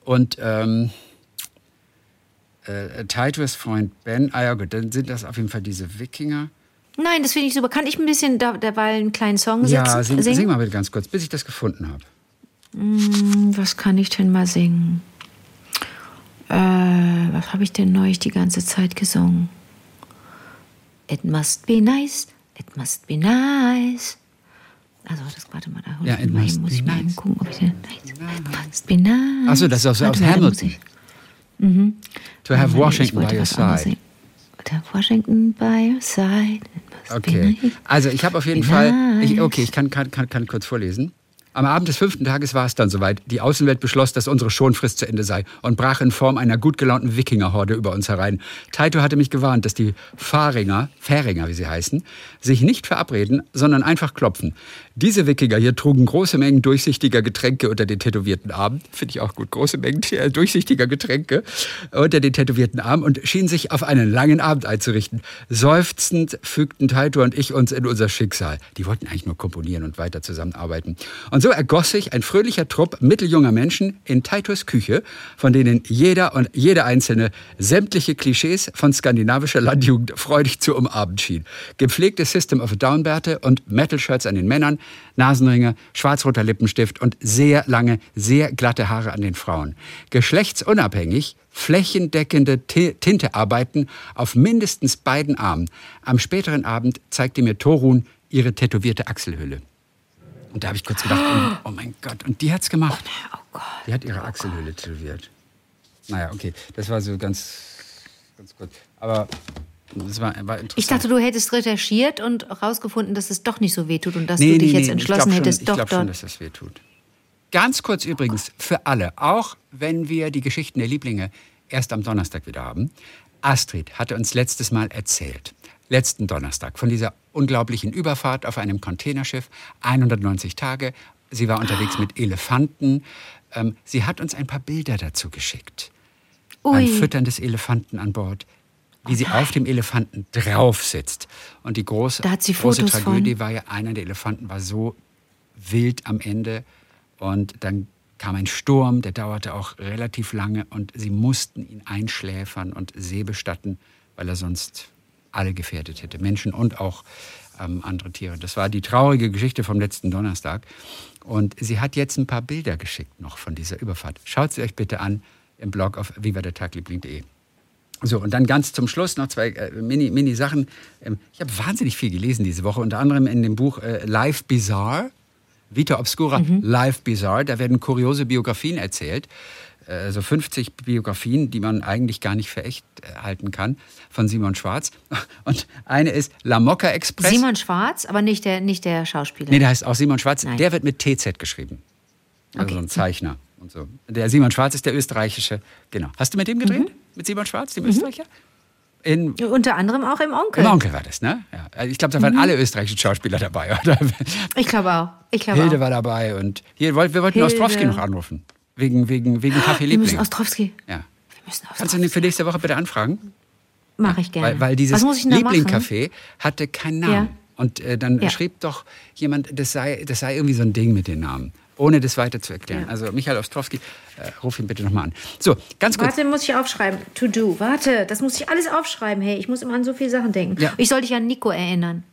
[0.04, 0.90] Und ähm,
[2.64, 6.50] äh, Titus Freund Ben, ah ja gut, dann sind das auf jeden Fall diese Wikinger.
[7.00, 7.68] Nein, das finde ich super.
[7.68, 9.64] Kann ich ein bisschen da, dabei einen kleinen Song?
[9.66, 10.36] Ja, sing, singen?
[10.36, 12.02] sing mal bitte ganz kurz, bis ich das gefunden habe.
[13.56, 15.00] Was kann ich denn mal singen?
[16.48, 19.48] Äh, was habe ich denn neulich die ganze Zeit gesungen?
[21.10, 22.26] It must be nice,
[22.58, 24.18] it must be nice.
[25.06, 27.02] Also, das, warte mal, da Ja, ich it mal must hin, muss be ich mal
[27.02, 27.16] nice.
[27.16, 27.68] gucken, ob ich den.
[27.68, 29.46] It must be nice.
[29.48, 30.74] Ach so, das ist aus- aus Hamilton.
[31.58, 31.94] Mhm.
[32.44, 33.96] To have Washington by your side.
[34.68, 36.60] Have Washington by your side.
[37.10, 37.56] Okay.
[37.84, 38.92] Also ich habe auf jeden Fall,
[39.22, 41.12] ich, okay, ich kann, kann, kann, kann kurz vorlesen.
[41.58, 43.20] Am Abend des fünften Tages war es dann soweit.
[43.26, 46.78] Die Außenwelt beschloss, dass unsere Schonfrist zu Ende sei und brach in Form einer gut
[46.78, 48.40] gelaunten Wikingerhorde über uns herein.
[48.70, 52.04] Taito hatte mich gewarnt, dass die Fahringer, Fähringer wie sie heißen,
[52.40, 54.54] sich nicht verabreden, sondern einfach klopfen.
[54.94, 58.80] Diese Wikinger hier trugen große Mengen durchsichtiger Getränke unter den tätowierten Armen.
[58.92, 59.50] Finde ich auch gut.
[59.50, 61.42] Große Mengen äh, durchsichtiger Getränke
[61.92, 65.22] unter den tätowierten Armen und schienen sich auf einen langen Abend einzurichten.
[65.48, 68.58] Seufzend fügten Taito und ich uns in unser Schicksal.
[68.76, 70.96] Die wollten eigentlich nur komponieren und weiter zusammenarbeiten.
[71.30, 75.02] Und so ergoss sich ein fröhlicher Trupp mitteljunger Menschen in Taitos Küche,
[75.36, 81.44] von denen jeder und jede einzelne sämtliche Klischees von skandinavischer Landjugend freudig zu umarmen schien.
[81.76, 84.78] Gepflegte System of Down Bärte und Metal-Shirts an den Männern,
[85.16, 89.74] Nasenringe, schwarzroter Lippenstift und sehr lange, sehr glatte Haare an den Frauen.
[90.10, 95.68] Geschlechtsunabhängig flächendeckende Ti- Tintearbeiten auf mindestens beiden Armen.
[96.02, 99.62] Am späteren Abend zeigte mir Torun ihre tätowierte Achselhöhle.
[100.52, 103.04] Und da habe ich kurz gedacht, oh, oh mein Gott, und die hat's gemacht.
[103.34, 103.62] Oh Gott.
[103.86, 105.30] Die hat ihre Achselhöhle tätowiert.
[106.08, 107.54] Naja, okay, das war so ganz,
[108.36, 108.70] ganz gut.
[108.98, 109.28] Aber
[109.94, 110.74] das war, war interessant.
[110.76, 114.40] Ich dachte, du hättest recherchiert und herausgefunden, dass es doch nicht so wehtut und dass
[114.40, 116.50] Nee, du dich nee, jetzt entschlossen glaub schon, hättest, ich doch schon, dass das weh
[116.50, 116.80] tut.
[117.50, 121.30] Ganz kurz übrigens für alle, auch wenn wir die Geschichten der Lieblinge
[121.68, 122.90] erst am Donnerstag wieder haben.
[123.40, 125.54] Astrid hatte uns letztes Mal erzählt,
[125.88, 129.48] letzten Donnerstag, von dieser unglaublichen Überfahrt auf einem Containerschiff,
[129.80, 130.92] 190 Tage.
[131.30, 133.04] Sie war unterwegs mit Elefanten.
[133.52, 135.92] Ähm, sie hat uns ein paar Bilder dazu geschickt.
[136.64, 136.88] Ui.
[136.88, 138.44] Füttern des Elefanten an Bord.
[139.06, 141.28] Wie sie auf dem Elefanten drauf sitzt.
[141.62, 143.02] Und die große, große Fotos von.
[143.04, 144.96] Tragödie war ja, einer der Elefanten war so
[145.54, 146.64] wild am Ende.
[147.18, 147.86] Und dann
[148.18, 150.66] kam ein Sturm, der dauerte auch relativ lange.
[150.70, 153.78] Und sie mussten ihn einschläfern und seebestatten,
[154.16, 154.90] weil er sonst
[155.38, 156.18] alle gefährdet hätte.
[156.18, 157.04] Menschen und auch
[157.60, 158.36] ähm, andere Tiere.
[158.38, 160.66] Das war die traurige Geschichte vom letzten Donnerstag.
[161.24, 164.18] Und sie hat jetzt ein paar Bilder geschickt noch von dieser Überfahrt.
[164.24, 165.22] Schaut sie euch bitte an
[165.58, 167.22] im Blog auf vivadertagliebling.de.
[168.02, 170.68] So, und dann ganz zum Schluss noch zwei äh, Mini- Mini-Sachen.
[171.02, 174.44] ähm, ich habe wahnsinnig viel gelesen diese Woche, unter anderem in dem Buch äh, Life
[174.46, 175.10] Bizarre,
[175.70, 177.44] Vita Obscura, Life Bizarre.
[177.44, 179.28] Da werden kuriose Biografien erzählt.
[179.88, 183.78] Äh, so 50 Biografien, die man eigentlich gar nicht für echt äh, halten kann,
[184.10, 184.90] von Simon Schwarz.
[185.44, 187.30] Und eine ist La Mocca Express.
[187.30, 189.50] Simon Schwarz, aber nicht der, nicht der Schauspieler.
[189.50, 190.44] Nee, der heißt auch Simon Schwarz.
[190.44, 190.58] Nein.
[190.58, 191.82] Der wird mit TZ geschrieben.
[192.54, 192.74] Also Okay.
[192.74, 193.88] so ein Zeichner und so.
[194.08, 195.60] Der Simon Schwarz ist der österreichische.
[195.90, 196.08] Genau.
[196.18, 196.92] Hast du mit dem gedreht?
[197.14, 198.24] Mit Simon Schwarz, dem Österreicher?
[199.04, 200.64] In, Unter anderem auch im Onkel.
[200.64, 201.44] Im Onkel war das, ne?
[201.52, 201.66] Ja.
[201.76, 203.78] Also Ich glaube, da waren alle österreichischen Schauspieler dabei.
[203.82, 203.96] Oder?
[204.56, 205.08] Ich glaube auch.
[205.30, 205.80] Ich glaube Hilde auch.
[205.80, 207.46] war dabei und hier, wir wollten Hilde.
[207.46, 208.44] Ostrowski noch anrufen.
[208.78, 210.20] Wegen, wegen, wegen Kaffee Wir müssen Liebling.
[210.20, 210.72] Ostrowski.
[210.86, 211.04] Ja.
[211.76, 213.32] Kannst du den für nächste Woche bitte anfragen?
[213.96, 214.46] Mache ich gerne.
[214.48, 215.02] Weil, weil dieses?
[215.02, 217.12] Liebling-Café hatte keinen Namen.
[217.12, 217.28] Ja.
[217.56, 218.30] Und äh, dann Ja.
[218.30, 218.84] schrieb doch
[219.16, 221.52] jemand, das sei, das sei irgendwie so ein Ding mit den Namen.
[221.76, 222.82] Ohne das weiter zu erklären.
[222.82, 222.88] Ja.
[222.88, 223.80] Also Michael Ostrowski,
[224.16, 225.14] äh, ruf ihn bitte nochmal an.
[225.40, 226.16] So, ganz kurz.
[226.16, 227.00] Warte, muss ich aufschreiben.
[227.14, 227.56] To do.
[227.58, 229.20] Warte, das muss ich alles aufschreiben.
[229.24, 230.64] Hey, ich muss immer an so viele Sachen denken.
[230.76, 232.04] Ich soll dich an Nico erinnern.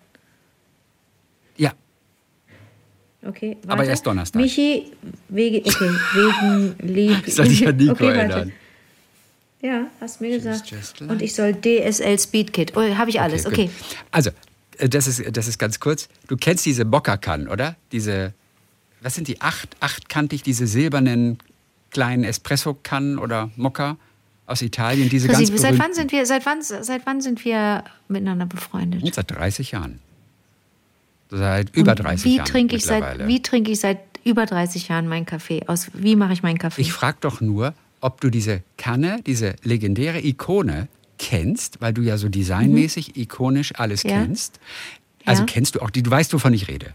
[1.57, 1.73] Ja,
[3.27, 3.69] Okay, warte.
[3.69, 4.41] Aber erst Donnerstag.
[4.41, 4.91] Michi,
[5.29, 7.23] wegen, okay, wegen Lieb.
[7.25, 8.51] Ich soll dich an Nico okay, erinnern.
[9.61, 10.69] Ja, hast mir gesagt.
[10.69, 12.77] just Und ich soll DSL Speedkit.
[12.77, 13.47] Oh, habe ich alles.
[13.47, 13.69] Okay.
[14.11, 14.29] Also,
[14.77, 16.07] Äh, das ist, das ist ganz kurz.
[16.27, 17.75] Du kennst diese Mokka-Kannen, oder?
[17.91, 18.33] Diese,
[19.01, 19.41] was sind die?
[19.41, 21.37] Acht, achtkantig, diese silbernen
[21.91, 23.97] kleinen Espresso-Kannen oder Mokka
[24.45, 25.09] aus Italien.
[25.09, 29.13] Diese Chrissy, ganz seit wann sind wir, seit wann, seit wann sind wir miteinander befreundet?
[29.13, 29.99] Seit 30 Jahren.
[31.37, 32.47] Seit über 30 wie Jahren.
[32.47, 35.63] Trinke ich seit, wie trinke ich seit über 30 Jahren meinen Kaffee?
[35.67, 36.81] Aus, wie mache ich meinen Kaffee?
[36.81, 42.17] Ich frage doch nur, ob du diese Kanne, diese legendäre Ikone kennst, weil du ja
[42.17, 43.21] so designmäßig, mhm.
[43.21, 44.11] ikonisch alles ja.
[44.11, 44.59] kennst.
[45.25, 45.45] Also ja.
[45.47, 46.93] kennst du auch die, du weißt, wovon ich rede.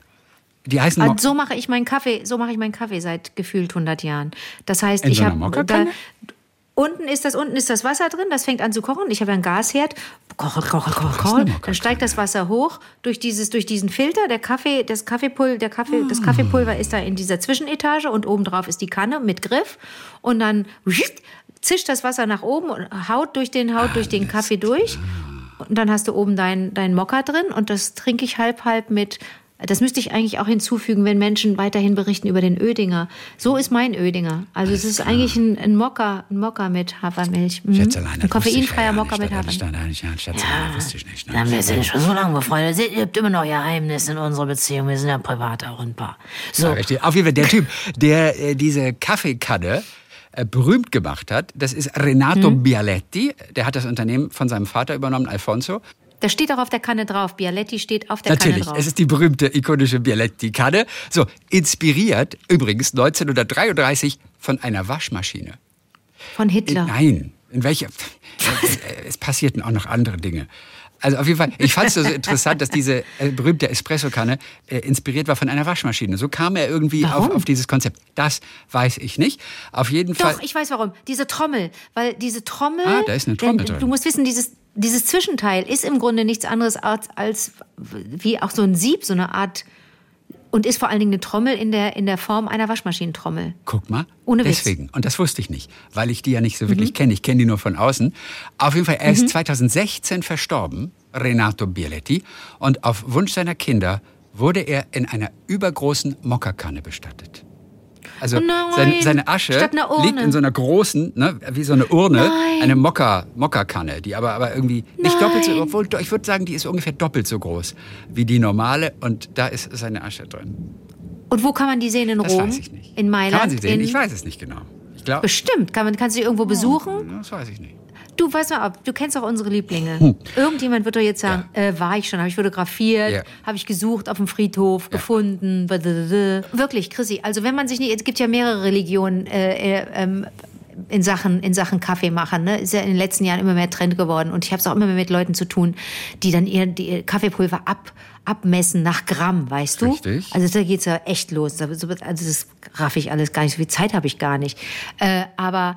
[0.66, 3.70] Die heißen also so mache ich meinen Kaffee, so mache ich meinen Kaffee seit gefühlt
[3.70, 4.30] 100 Jahren.
[4.66, 5.38] Das heißt, In ich so habe
[6.74, 9.10] Unten ist das, unten ist das Wasser drin, das fängt an zu kochen.
[9.10, 9.94] Ich habe einen Gasherd.
[10.36, 11.44] Koche, koche, koche, koche.
[11.62, 14.28] Dann steigt das Wasser hoch durch, dieses, durch diesen Filter.
[14.28, 18.66] Der Kaffee, das Kaffeepulver, der Kaffee, das Kaffeepulver ist da in dieser Zwischenetage und obendrauf
[18.68, 19.78] ist die Kanne mit Griff.
[20.22, 20.66] Und dann
[21.60, 24.98] zischt das Wasser nach oben und haut durch den, haut durch den Kaffee durch.
[25.68, 28.90] Und dann hast du oben dein, dein Mokka drin und das trinke ich halb, halb
[28.90, 29.18] mit
[29.66, 33.08] das müsste ich eigentlich auch hinzufügen, wenn Menschen weiterhin berichten über den Ödinger.
[33.36, 34.44] So ist mein Ödinger.
[34.54, 37.62] Also es ist eigentlich ein, ein Mokka, ein Mokka mit Hafermilch.
[37.64, 37.74] Mhm.
[37.74, 40.02] Schätzelein, ein koffeinfreier Mokka mit Hafermilch.
[40.02, 41.28] Ja, Schätzelein, wusste ich nicht.
[41.28, 41.34] Ne?
[41.34, 42.78] Ja, wir sind schon so lange befreundet.
[42.92, 44.88] Ihr habt immer noch Geheimnis in unserer Beziehung.
[44.88, 46.16] Wir sind ja privat auch ein Paar.
[46.52, 46.68] So.
[46.68, 47.02] Ja, richtig.
[47.02, 49.82] Auf jeden Fall der Typ, der äh, diese Kaffeekanne
[50.32, 52.62] äh, berühmt gemacht hat, das ist Renato hm.
[52.62, 53.34] Bialetti.
[53.56, 55.80] Der hat das Unternehmen von seinem Vater übernommen, Alfonso.
[56.20, 57.36] Das steht auch auf der Kanne drauf.
[57.36, 58.72] Bialetti steht auf der Natürlich, Kanne drauf.
[58.72, 60.86] Natürlich, es ist die berühmte, ikonische Bialetti-Kanne.
[61.10, 65.54] So, inspiriert übrigens 1933 von einer Waschmaschine.
[66.36, 66.82] Von Hitler?
[66.82, 67.88] In, nein, in welcher?
[69.06, 70.46] es passierten auch noch andere Dinge.
[71.02, 74.78] Also auf jeden Fall, ich fand es so interessant, dass diese äh, berühmte Espresso-Kanne äh,
[74.80, 76.18] inspiriert war von einer Waschmaschine.
[76.18, 77.98] So kam er irgendwie auf, auf, dieses Konzept.
[78.14, 78.40] Das
[78.70, 79.40] weiß ich nicht.
[79.72, 80.34] Auf jeden Doch, Fall.
[80.34, 80.92] Doch, ich weiß warum.
[81.08, 82.84] Diese Trommel, weil diese Trommel.
[82.86, 83.80] Ah, da ist eine Trommel drin.
[83.80, 88.50] Du musst wissen, dieses dieses Zwischenteil ist im Grunde nichts anderes als, als wie auch
[88.50, 89.64] so ein Sieb, so eine Art
[90.50, 93.54] und ist vor allen Dingen eine Trommel in der, in der Form einer Waschmaschinentrommel.
[93.64, 94.06] Guck mal.
[94.24, 94.84] Ohne Deswegen.
[94.84, 94.94] Witz.
[94.94, 96.94] Und das wusste ich nicht, weil ich die ja nicht so wirklich mhm.
[96.94, 97.12] kenne.
[97.12, 98.12] Ich kenne die nur von außen.
[98.58, 99.28] Auf jeden Fall, er ist mhm.
[99.28, 102.24] 2016 verstorben, Renato Bialetti.
[102.58, 104.02] Und auf Wunsch seiner Kinder
[104.32, 107.44] wurde er in einer übergroßen Mokkakanne bestattet.
[108.20, 108.40] Also oh
[108.76, 109.70] seine, seine, Asche
[110.02, 112.62] liegt in so einer großen, ne, wie so eine Urne, nein.
[112.62, 115.20] eine Mokka, Mokka-Kanne, die aber, aber irgendwie nicht nein.
[115.20, 117.74] doppelt so, obwohl ich würde sagen, die ist ungefähr doppelt so groß
[118.12, 120.74] wie die normale und da ist seine Asche drin.
[121.30, 122.48] Und wo kann man die sehen in das Rom?
[122.48, 122.98] Weiß ich nicht.
[122.98, 123.32] In Mailand?
[123.32, 123.80] Kann man sie sehen?
[123.80, 124.60] Ich weiß es nicht genau.
[124.96, 125.72] Ich glaub, Bestimmt.
[125.72, 127.08] Kann man, kannst du sie irgendwo besuchen?
[127.18, 127.74] Das weiß ich nicht.
[128.20, 130.14] Du weißt mal, du kennst auch unsere Lieblinge.
[130.36, 131.62] Irgendjemand wird doch jetzt sagen, ja.
[131.62, 133.22] äh, war ich schon, habe ich fotografiert, ja.
[133.46, 134.98] habe ich gesucht auf dem Friedhof, ja.
[134.98, 135.66] gefunden.
[135.66, 136.42] Blablabla.
[136.52, 140.26] Wirklich, Chrissy, also wenn man sich nicht, es gibt ja mehrere Religionen äh, äh, ähm,
[140.90, 142.44] in Sachen, in Sachen Kaffee machen.
[142.44, 142.58] Ne?
[142.60, 144.32] Ist ja in den letzten Jahren immer mehr Trend geworden.
[144.32, 145.74] Und ich habe es auch immer mehr mit Leuten zu tun,
[146.22, 147.92] die dann ihr, die Kaffeepulver ab,
[148.26, 149.92] abmessen nach Gramm, weißt du?
[149.92, 150.26] Richtig.
[150.32, 151.60] Also da geht es ja echt los.
[151.62, 153.52] Also das raff ich alles gar nicht.
[153.52, 154.58] So viel Zeit habe ich gar nicht.
[154.98, 155.76] Äh, aber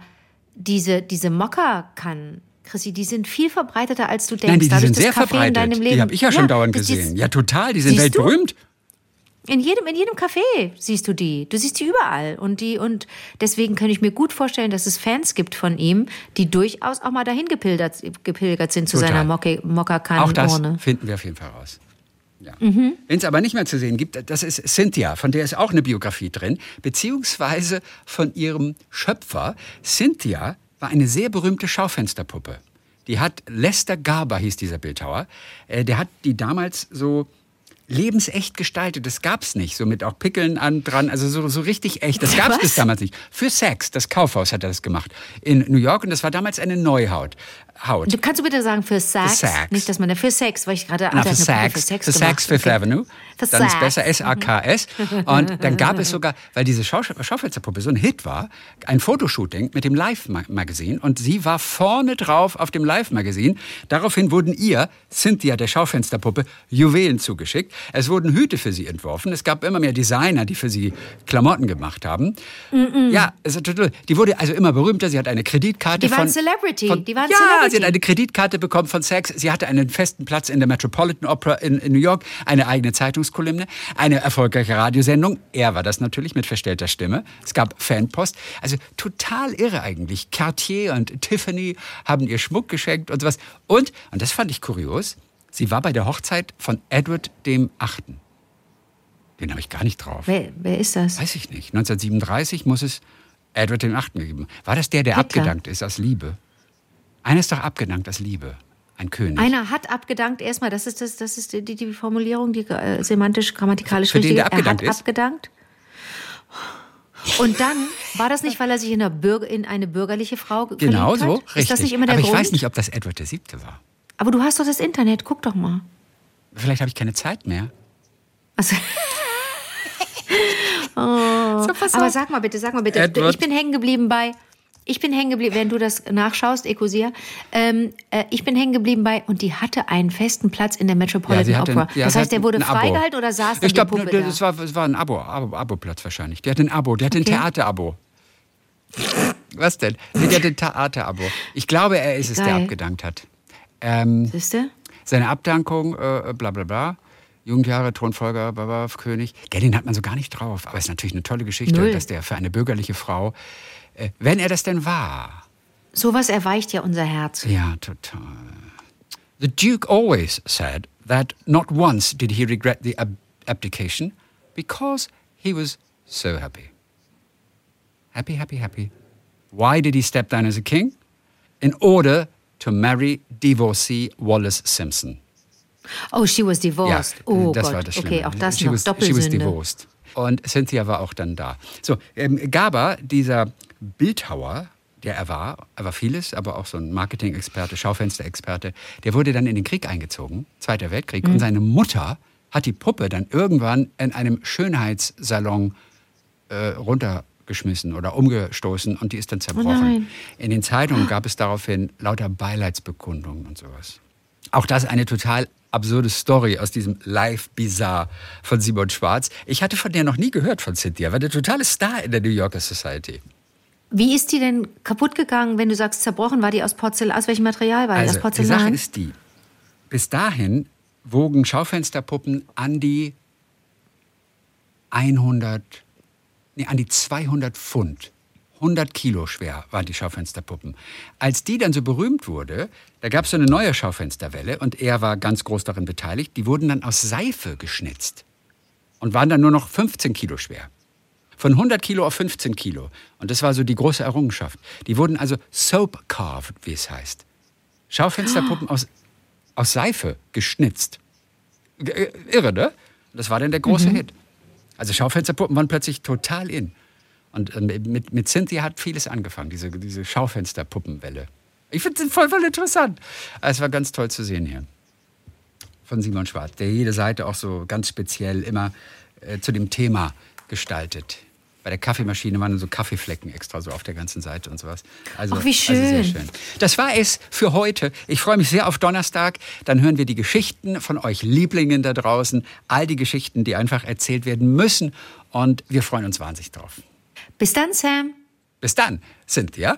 [0.56, 4.48] diese, diese Mokka-Kannen, Chrissy, die sind viel verbreiteter, als du denkst.
[4.48, 5.84] Nein, die, die sind sehr Kaffee verbreitet.
[5.84, 7.16] Die habe ich ja schon ja, dauernd gesehen.
[7.16, 7.74] Ja, total.
[7.74, 8.56] Die sind weltberühmt.
[9.46, 11.50] In jedem, in jedem Café siehst du die.
[11.50, 12.38] Du siehst die überall.
[12.40, 13.08] Und, die, und
[13.42, 16.06] deswegen kann ich mir gut vorstellen, dass es Fans gibt von ihm,
[16.38, 19.10] die durchaus auch mal dahin gepilgert, gepilgert sind zu Total.
[19.10, 20.24] seiner Mokka-Kanne.
[20.24, 21.80] Auch das finden wir auf jeden Fall raus.
[22.44, 22.54] Ja.
[22.60, 22.94] Mhm.
[23.08, 25.72] Wenn es aber nicht mehr zu sehen gibt, das ist Cynthia, von der ist auch
[25.72, 29.56] eine Biografie drin, beziehungsweise von ihrem Schöpfer.
[29.84, 32.58] Cynthia war eine sehr berühmte Schaufensterpuppe.
[33.08, 35.28] Die hat Lester Garber hieß dieser Bildhauer.
[35.68, 37.28] Äh, der hat die damals so
[37.88, 39.06] lebensecht gestaltet.
[39.06, 39.76] Das gab es nicht.
[39.76, 41.10] So mit auch Pickeln an, dran.
[41.10, 42.24] Also so, so richtig echt.
[42.24, 43.16] Das gab es bis damals nicht.
[43.30, 43.92] Für Sex.
[43.92, 45.14] Das Kaufhaus hat er das gemacht.
[45.42, 46.04] In New York.
[46.04, 47.36] Und das war damals eine Neuhaut.
[47.88, 48.14] Haut.
[48.14, 49.40] Du kannst du bitte sagen für Sex?
[49.40, 49.72] Für Sex.
[49.72, 52.06] Nicht, dass man da für Sex, weil ich gerade Na, für, Sex, für Sex.
[52.06, 52.76] Für Sex Fifth okay.
[52.76, 53.06] Avenue.
[53.38, 53.74] Für dann Sex.
[53.74, 54.88] ist besser S-A-K-S.
[55.26, 58.50] Und dann gab es sogar, weil diese Schau Schaufensterpuppe so ein Hit war,
[58.86, 61.00] ein Fotoshooting mit dem Live-Magazin.
[61.00, 63.58] Und sie war vorne drauf auf dem Live-Magazin.
[63.90, 67.74] Daraufhin wurden ihr, Cynthia, der Schaufensterpuppe, Juwelen zugeschickt.
[67.92, 69.34] Es wurden Hüte für sie entworfen.
[69.34, 70.94] Es gab immer mehr Designer, die für sie
[71.26, 72.36] Klamotten gemacht haben.
[72.72, 73.10] Mm -mm.
[73.10, 73.34] Ja,
[74.08, 75.10] die wurde also immer berühmter.
[75.10, 76.30] Sie hat eine Kreditkarte die waren von...
[76.30, 76.88] Celebrity.
[76.88, 77.73] Von, die waren ja, Celebrity.
[77.74, 79.34] Sie hat eine Kreditkarte bekommen von Saks.
[79.36, 82.94] Sie hatte einen festen Platz in der Metropolitan Opera in, in New York, eine eigene
[82.94, 83.66] Zeitungskolumne,
[83.96, 85.40] eine erfolgreiche Radiosendung.
[85.52, 87.24] Er war das natürlich mit verstellter Stimme.
[87.44, 88.36] Es gab Fanpost.
[88.62, 90.30] Also total irre eigentlich.
[90.30, 93.38] Cartier und Tiffany haben ihr Schmuck geschenkt und sowas.
[93.66, 95.18] Und, und das fand ich kurios,
[95.50, 98.20] sie war bei der Hochzeit von Edward dem Achten.
[99.40, 100.24] Den habe ich gar nicht drauf.
[100.28, 101.20] Wer, wer ist das?
[101.20, 101.74] Weiß ich nicht.
[101.74, 103.02] 1937 muss es
[103.54, 104.48] Edward dem Achten gegeben.
[104.64, 105.42] War das der, der Hitler.
[105.42, 106.38] abgedankt ist aus Liebe?
[107.24, 108.56] Einer ist doch abgedankt aus Liebe.
[108.98, 109.40] ein König.
[109.40, 113.54] Einer hat abgedankt erstmal, das ist, das, das ist die, die, Formulierung, die äh, semantisch,
[113.54, 114.46] grammatikalisch Für den, richtige.
[114.46, 115.00] abgedankt er hat ist?
[115.02, 115.50] abgedankt.
[117.40, 117.78] Und dann
[118.16, 121.20] war das nicht, weil er sich in, Bürger, in eine bürgerliche Frau ge- genau verliebt
[121.20, 121.56] so, hat?
[121.56, 121.62] richtig.
[121.64, 122.40] Ist das nicht immer der Aber ich Grund?
[122.40, 123.40] weiß nicht, ob das Edward VII.
[123.66, 123.80] war.
[124.18, 125.80] Aber du hast doch das Internet, guck doch mal.
[126.54, 127.70] Vielleicht habe ich keine Zeit mehr.
[128.58, 128.76] Also,
[130.96, 133.00] So, pass aber sag mal bitte, sag mal bitte.
[133.00, 133.34] Edward.
[133.34, 134.32] Ich bin hängen geblieben bei.
[134.86, 137.12] Ich bin hängen geblieben, wenn du das nachschaust, Ecosia.
[137.52, 140.96] Ähm, äh, ich bin hängen geblieben bei, und die hatte einen festen Platz in der
[140.96, 141.84] Metropolitan hatte Opera.
[141.84, 144.20] ein- ja, das heißt, der wurde ein freigehalten oder saß Ich glaube, Puppe da?
[144.22, 146.42] das war, das war ein Abo, Abo, Abo-Platz wahrscheinlich.
[146.42, 147.32] Der hat ein Abo, der hat ein Okay.
[147.32, 147.96] Theaterabo.
[149.56, 149.96] Was denn?
[150.14, 151.24] Nee, der hat ein Theaterabo.
[151.54, 152.62] Ich glaube, er ist es, der Geil.
[152.64, 153.28] abgedankt hat.
[153.82, 154.70] Ähm, Siehst du?
[155.04, 156.98] seine Abdankung, äh, bla bla bla.
[157.46, 159.34] Jugendjahre, Thronfolger, Baba, König.
[159.50, 160.66] Gell, den hat man so gar nicht drauf.
[160.66, 161.92] Aber es ist natürlich eine tolle Geschichte, Null.
[161.92, 163.34] dass der für eine bürgerliche Frau,
[164.20, 165.44] wenn er das denn war,
[165.96, 167.44] Sowas erweicht ja unser Herz.
[167.46, 168.22] ja, total.
[169.40, 173.10] The Duke always said that not once did he regret the ab
[173.48, 174.14] abdication
[174.56, 176.72] because he was so happy.
[178.12, 178.90] Happy, happy, happy.
[179.52, 180.94] Why did he step down as a king?
[181.62, 182.28] In order
[182.60, 185.20] to marry divorcee Wallace Simpson.
[186.12, 187.16] Oh, she was divorced.
[187.28, 187.74] oh das Gott.
[187.74, 188.08] war das Schlimme.
[188.08, 188.74] okay, auch das she noch.
[188.74, 189.38] was, She was Doppelsünde.
[189.40, 189.88] divorced.
[190.16, 191.58] Und Cynthia war auch dann da.
[191.82, 193.52] So, ähm, Gaber, dieser
[193.98, 194.68] Bildhauer,
[195.04, 198.74] der er war, er war vieles, aber auch so ein Marketing-Experte, Schaufensterexperte,
[199.04, 201.28] der wurde dann in den Krieg eingezogen, Zweiter Weltkrieg.
[201.28, 201.34] Mhm.
[201.34, 202.18] Und seine Mutter
[202.52, 205.76] hat die Puppe dann irgendwann in einem Schönheitssalon
[206.50, 210.08] äh, runtergeschmissen oder umgestoßen und die ist dann zerbrochen.
[210.08, 214.00] Oh in den Zeitungen gab es daraufhin lauter Beileidsbekundungen und sowas.
[214.52, 218.10] Auch das eine total absurde Story aus diesem Live Bizarre
[218.44, 219.30] von Simon Schwarz.
[219.48, 222.22] Ich hatte von der noch nie gehört von Cynthia, war der totale Star in der
[222.22, 223.20] New Yorker Society.
[223.96, 226.42] Wie ist die denn kaputt gegangen, wenn du sagst zerbrochen?
[226.42, 227.16] War die aus Porzellan?
[227.16, 228.10] Aus welchem Material war die?
[228.10, 228.74] Also, aus die Sache Porzellan?
[228.74, 229.12] ist die,
[229.90, 230.68] bis dahin
[231.04, 233.14] wogen Schaufensterpuppen an die
[234.90, 235.62] 100,
[236.56, 238.12] nee, an die 200 Pfund.
[238.56, 240.76] 100 Kilo schwer waren die Schaufensterpuppen.
[241.20, 242.70] Als die dann so berühmt wurde,
[243.02, 246.36] da gab es so eine neue Schaufensterwelle und er war ganz groß darin beteiligt.
[246.36, 248.26] Die wurden dann aus Seife geschnitzt
[249.00, 250.70] und waren dann nur noch 15 Kilo schwer.
[251.44, 252.90] Von 100 Kilo auf 15 Kilo.
[253.20, 254.58] Und das war so die große Errungenschaft.
[254.88, 257.26] Die wurden also soap carved, wie es heißt.
[257.90, 258.88] Schaufensterpuppen aus,
[259.54, 261.00] aus Seife geschnitzt.
[261.80, 262.72] Äh, Irre, ne?
[263.12, 264.14] Das war dann der große Hit.
[264.78, 266.72] Also Schaufensterpuppen waren plötzlich total in.
[267.34, 271.28] Und ähm, mit, mit Cynthia hat vieles angefangen, diese, diese Schaufensterpuppenwelle.
[271.72, 273.02] Ich finde es voll, voll interessant.
[273.42, 274.64] Es war ganz toll zu sehen hier.
[275.84, 278.72] Von Simon Schwarz, der jede Seite auch so ganz speziell immer
[279.20, 280.14] äh, zu dem Thema
[280.48, 281.18] gestaltet.
[281.64, 284.84] Bei der Kaffeemaschine waren so Kaffeeflecken extra so auf der ganzen Seite und sowas.
[285.18, 286.14] Also, Ach, wie Also sehr schön.
[286.14, 286.30] schön.
[286.60, 287.92] Das war es für heute.
[288.08, 289.40] Ich freue mich sehr auf Donnerstag.
[289.64, 292.46] Dann hören wir die Geschichten von euch Lieblingen da draußen.
[292.68, 294.94] All die Geschichten, die einfach erzählt werden müssen.
[295.32, 296.82] Und wir freuen uns wahnsinnig drauf.
[297.38, 298.14] Bis dann, Sam.
[298.60, 299.78] Bis dann, Cynthia.